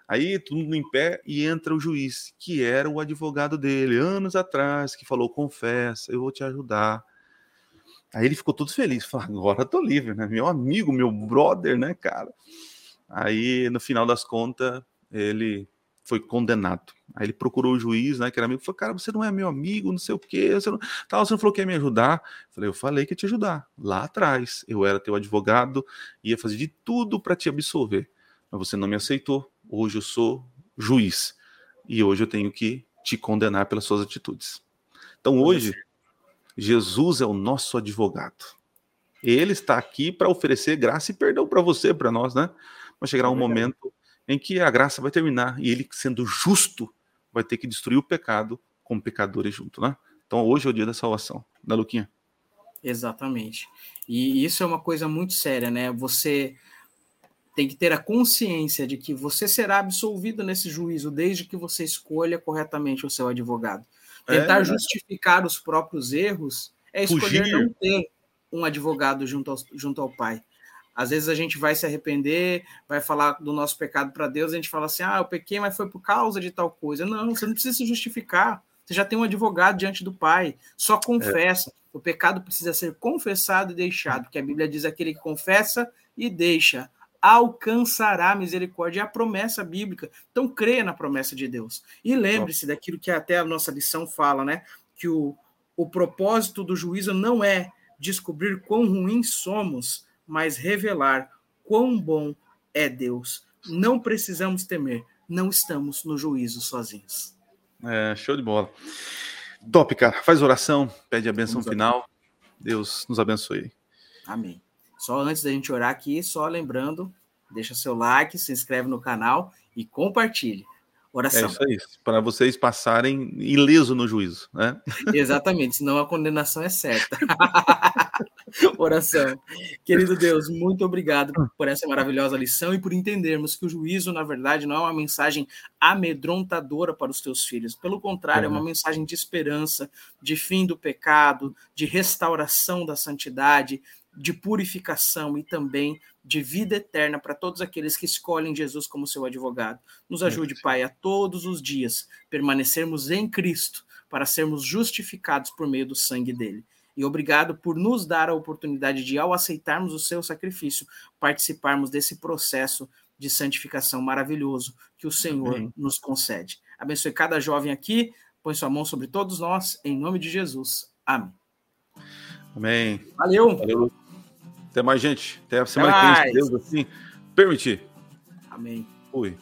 Aí 0.07 0.37
todo 0.39 0.57
mundo 0.57 0.75
em 0.75 0.87
pé 0.91 1.19
e 1.25 1.43
entra 1.45 1.73
o 1.73 1.79
juiz, 1.79 2.33
que 2.37 2.63
era 2.63 2.87
o 2.87 2.99
advogado 2.99 3.57
dele, 3.57 3.97
anos 3.97 4.35
atrás, 4.35 4.95
que 4.95 5.05
falou: 5.05 5.29
confessa, 5.29 6.11
eu 6.11 6.21
vou 6.21 6.31
te 6.31 6.43
ajudar 6.43 7.03
Aí 8.13 8.25
ele 8.25 8.35
ficou 8.35 8.53
todo 8.53 8.71
feliz, 8.71 9.05
falou: 9.05 9.25
agora 9.25 9.61
eu 9.61 9.65
tô 9.65 9.81
livre, 9.81 10.13
né? 10.13 10.27
Meu 10.27 10.47
amigo, 10.47 10.91
meu 10.91 11.11
brother, 11.11 11.77
né, 11.77 11.93
cara? 11.93 12.33
Aí 13.09 13.69
no 13.69 13.79
final 13.79 14.05
das 14.05 14.23
contas, 14.23 14.81
ele 15.11 15.67
foi 16.03 16.19
condenado. 16.19 16.93
Aí 17.15 17.25
ele 17.25 17.33
procurou 17.33 17.73
o 17.73 17.79
juiz, 17.79 18.19
né, 18.19 18.29
que 18.29 18.39
era 18.39 18.45
amigo, 18.45 18.61
falou: 18.61 18.77
cara, 18.77 18.93
você 18.93 19.11
não 19.11 19.23
é 19.23 19.31
meu 19.31 19.47
amigo, 19.47 19.91
não 19.91 19.97
sei 19.97 20.13
o 20.13 20.19
quê, 20.19 20.53
você 20.53 20.69
não, 20.69 20.79
tal, 21.09 21.25
você 21.25 21.33
não 21.33 21.39
falou 21.39 21.51
que 21.51 21.61
ia 21.61 21.65
me 21.65 21.73
ajudar. 21.73 22.21
Eu 22.23 22.53
falei: 22.53 22.69
eu 22.69 22.73
falei 22.73 23.05
que 23.05 23.13
ia 23.13 23.17
te 23.17 23.25
ajudar. 23.25 23.67
Lá 23.77 24.03
atrás, 24.03 24.63
eu 24.67 24.85
era 24.85 24.99
teu 24.99 25.15
advogado, 25.15 25.85
ia 26.23 26.37
fazer 26.37 26.57
de 26.57 26.67
tudo 26.67 27.19
para 27.19 27.35
te 27.35 27.49
absolver. 27.49 28.09
Mas 28.51 28.59
você 28.59 28.77
não 28.77 28.87
me 28.87 28.95
aceitou. 28.95 29.51
Hoje 29.67 29.97
eu 29.97 30.01
sou 30.01 30.45
juiz. 30.77 31.35
E 31.87 32.03
hoje 32.03 32.23
eu 32.23 32.27
tenho 32.27 32.51
que 32.51 32.85
te 33.03 33.17
condenar 33.17 33.65
pelas 33.65 33.83
suas 33.83 34.01
atitudes. 34.01 34.61
Então 35.19 35.39
hoje 35.39 35.73
Jesus 36.57 37.21
é 37.21 37.25
o 37.25 37.33
nosso 37.33 37.77
advogado. 37.77 38.45
Ele 39.23 39.53
está 39.53 39.77
aqui 39.77 40.11
para 40.11 40.29
oferecer 40.29 40.75
graça 40.75 41.11
e 41.11 41.15
perdão 41.15 41.47
para 41.47 41.61
você, 41.61 41.93
para 41.93 42.11
nós, 42.11 42.35
né? 42.35 42.49
Mas 42.99 43.09
chegará 43.09 43.29
um 43.29 43.35
momento 43.35 43.91
em 44.27 44.37
que 44.37 44.59
a 44.59 44.69
graça 44.69 45.01
vai 45.01 45.11
terminar 45.11 45.59
e 45.59 45.69
ele, 45.69 45.87
sendo 45.91 46.25
justo, 46.25 46.93
vai 47.33 47.43
ter 47.43 47.57
que 47.57 47.67
destruir 47.67 47.97
o 47.97 48.03
pecado 48.03 48.59
com 48.83 48.99
pecadores 48.99 49.53
junto, 49.53 49.81
né? 49.81 49.97
Então 50.25 50.45
hoje 50.45 50.67
é 50.67 50.69
o 50.69 50.73
dia 50.73 50.85
da 50.85 50.93
salvação, 50.93 51.43
né, 51.63 51.75
Luquinha? 51.75 52.09
Exatamente. 52.83 53.67
E 54.07 54.45
isso 54.45 54.61
é 54.61 54.65
uma 54.65 54.79
coisa 54.79 55.07
muito 55.07 55.33
séria, 55.33 55.71
né? 55.71 55.91
Você 55.91 56.55
tem 57.55 57.67
que 57.67 57.75
ter 57.75 57.91
a 57.91 57.97
consciência 57.97 58.85
de 58.85 58.97
que 58.97 59.13
você 59.13 59.47
será 59.47 59.79
absolvido 59.79 60.43
nesse 60.43 60.69
juízo 60.69 61.09
desde 61.09 61.45
que 61.45 61.55
você 61.55 61.83
escolha 61.83 62.37
corretamente 62.37 63.05
o 63.05 63.09
seu 63.09 63.27
advogado. 63.27 63.85
Tentar 64.25 64.61
é, 64.61 64.65
justificar 64.65 65.45
os 65.45 65.59
próprios 65.59 66.13
erros 66.13 66.73
é 66.91 67.03
escolher 67.03 67.43
Fugir. 67.43 67.51
não 67.51 67.69
ter 67.73 68.09
um 68.51 68.65
advogado 68.65 69.27
junto 69.27 69.51
ao, 69.51 69.57
junto 69.73 70.01
ao 70.01 70.09
pai. 70.09 70.41
Às 70.95 71.09
vezes 71.09 71.27
a 71.27 71.35
gente 71.35 71.57
vai 71.57 71.75
se 71.75 71.85
arrepender, 71.85 72.63
vai 72.87 73.01
falar 73.01 73.33
do 73.33 73.51
nosso 73.51 73.77
pecado 73.77 74.13
para 74.13 74.27
Deus, 74.27 74.53
a 74.53 74.55
gente 74.55 74.69
fala 74.69 74.85
assim: 74.85 75.03
ah, 75.03 75.17
eu 75.17 75.25
pequei, 75.25 75.59
mas 75.59 75.75
foi 75.75 75.89
por 75.89 75.99
causa 75.99 76.39
de 76.39 76.51
tal 76.51 76.71
coisa. 76.71 77.05
Não, 77.05 77.35
você 77.35 77.45
não 77.45 77.53
precisa 77.53 77.75
se 77.75 77.85
justificar. 77.85 78.63
Você 78.85 78.93
já 78.93 79.03
tem 79.03 79.17
um 79.17 79.23
advogado 79.23 79.77
diante 79.77 80.03
do 80.03 80.13
pai. 80.13 80.55
Só 80.77 80.97
confessa. 80.97 81.69
É. 81.69 81.73
O 81.91 81.99
pecado 81.99 82.41
precisa 82.41 82.73
ser 82.73 82.95
confessado 82.95 83.71
e 83.71 83.75
deixado, 83.75 84.23
porque 84.23 84.37
a 84.37 84.43
Bíblia 84.43 84.67
diz 84.67 84.85
aquele 84.85 85.13
que 85.13 85.19
confessa 85.19 85.89
e 86.15 86.29
deixa 86.29 86.89
alcançará 87.25 88.31
a 88.31 88.35
misericórdia. 88.35 89.01
É 89.01 89.03
a 89.03 89.07
promessa 89.07 89.63
bíblica. 89.63 90.11
Então, 90.31 90.47
creia 90.47 90.83
na 90.83 90.93
promessa 90.93 91.35
de 91.35 91.47
Deus. 91.47 91.83
E 92.03 92.15
lembre-se 92.15 92.67
daquilo 92.67 92.99
que 92.99 93.09
até 93.09 93.39
a 93.39 93.45
nossa 93.45 93.71
lição 93.71 94.05
fala, 94.05 94.45
né? 94.45 94.63
Que 94.95 95.07
o, 95.07 95.35
o 95.75 95.89
propósito 95.89 96.63
do 96.63 96.75
juízo 96.75 97.13
não 97.15 97.43
é 97.43 97.71
descobrir 97.97 98.61
quão 98.61 98.85
ruins 98.85 99.33
somos, 99.33 100.05
mas 100.27 100.55
revelar 100.55 101.31
quão 101.63 101.99
bom 101.99 102.35
é 102.71 102.87
Deus. 102.87 103.43
Não 103.67 103.99
precisamos 103.99 104.63
temer, 104.65 105.03
não 105.27 105.49
estamos 105.49 106.03
no 106.03 106.19
juízo 106.19 106.61
sozinhos. 106.61 107.35
É, 107.83 108.15
show 108.15 108.37
de 108.37 108.43
bola. 108.43 108.69
Top, 109.71 109.95
cara. 109.95 110.21
Faz 110.21 110.43
oração, 110.43 110.93
pede 111.09 111.27
a 111.27 111.33
benção 111.33 111.61
Vamos 111.61 111.69
final. 111.69 112.07
Deus 112.59 113.05
nos 113.09 113.19
abençoe. 113.19 113.71
Amém. 114.27 114.61
Só 115.05 115.19
antes 115.19 115.43
da 115.43 115.51
gente 115.51 115.71
orar 115.71 115.91
aqui, 115.91 116.23
só 116.23 116.47
lembrando, 116.47 117.13
deixa 117.51 117.75
seu 117.75 117.93
like, 117.93 118.39
se 118.39 118.51
inscreve 118.51 118.87
no 118.87 118.99
canal 118.99 119.53
e 119.75 119.85
compartilhe. 119.85 120.65
Oração. 121.13 121.43
É 121.43 121.45
isso 121.45 121.63
aí, 121.63 121.77
para 122.03 122.19
vocês 122.19 122.57
passarem 122.57 123.31
ileso 123.37 123.93
no 123.93 124.07
juízo, 124.07 124.49
né? 124.51 124.81
Exatamente, 125.15 125.77
senão 125.77 125.99
a 125.99 126.07
condenação 126.07 126.63
é 126.63 126.69
certa. 126.69 127.17
Oração. 128.79 129.39
Querido 129.83 130.17
Deus, 130.17 130.49
muito 130.49 130.83
obrigado 130.83 131.31
por 131.55 131.67
essa 131.67 131.87
maravilhosa 131.87 132.35
lição 132.35 132.73
e 132.73 132.79
por 132.79 132.91
entendermos 132.91 133.55
que 133.55 133.65
o 133.65 133.69
juízo, 133.69 134.11
na 134.11 134.23
verdade, 134.23 134.65
não 134.65 134.75
é 134.75 134.79
uma 134.79 134.93
mensagem 134.93 135.47
amedrontadora 135.79 136.93
para 136.93 137.11
os 137.11 137.21
teus 137.21 137.45
filhos. 137.45 137.75
Pelo 137.75 138.01
contrário, 138.01 138.47
é 138.47 138.49
uma 138.49 138.63
mensagem 138.63 139.05
de 139.05 139.13
esperança, 139.13 139.89
de 140.21 140.35
fim 140.35 140.65
do 140.65 140.75
pecado, 140.75 141.55
de 141.75 141.85
restauração 141.85 142.85
da 142.85 142.95
santidade, 142.95 143.81
de 144.15 144.33
purificação 144.33 145.37
e 145.37 145.43
também 145.43 145.99
de 146.23 146.41
vida 146.41 146.75
eterna 146.77 147.19
para 147.19 147.35
todos 147.35 147.61
aqueles 147.61 147.97
que 147.97 148.05
escolhem 148.05 148.55
Jesus 148.55 148.87
como 148.87 149.07
seu 149.07 149.25
advogado. 149.25 149.79
Nos 150.09 150.23
ajude, 150.23 150.59
Pai, 150.61 150.83
a 150.83 150.89
todos 150.89 151.45
os 151.45 151.61
dias 151.61 152.07
permanecermos 152.29 153.11
em 153.11 153.29
Cristo 153.29 153.85
para 154.09 154.25
sermos 154.25 154.63
justificados 154.63 155.51
por 155.51 155.67
meio 155.67 155.85
do 155.85 155.95
sangue 155.95 156.33
dele. 156.33 156.63
E 156.95 157.03
obrigado 157.03 157.57
por 157.57 157.75
nos 157.75 158.05
dar 158.05 158.29
a 158.29 158.33
oportunidade 158.33 159.03
de, 159.03 159.19
ao 159.19 159.33
aceitarmos 159.33 159.93
o 159.93 159.99
seu 159.99 160.23
sacrifício, 160.23 160.87
participarmos 161.19 161.89
desse 161.89 162.17
processo 162.17 162.89
de 163.17 163.29
santificação 163.29 164.01
maravilhoso 164.01 164.75
que 164.97 165.05
o 165.05 165.11
Senhor 165.11 165.55
Amém. 165.55 165.73
nos 165.75 165.97
concede. 165.99 166.59
Abençoe 166.77 167.11
cada 167.11 167.39
jovem 167.39 167.71
aqui, 167.71 168.13
põe 168.41 168.53
sua 168.53 168.69
mão 168.69 168.85
sobre 168.85 169.07
todos 169.07 169.39
nós, 169.39 169.79
em 169.83 169.97
nome 169.97 170.19
de 170.19 170.29
Jesus. 170.29 170.91
Amém. 171.05 171.33
Amém. 172.55 173.13
Valeu. 173.17 173.57
Valeu. 173.57 174.04
Até 174.75 174.83
mais, 174.83 174.99
gente. 174.99 175.41
Até 175.47 175.59
a 175.59 175.65
semana 175.65 175.93
Até 175.93 176.01
que 176.01 176.33
vem, 176.33 176.43
se 176.43 176.49
Deus 176.49 176.61
assim 176.61 176.85
permitir. 177.33 177.81
Amém. 178.51 178.85
Fui. 179.09 179.33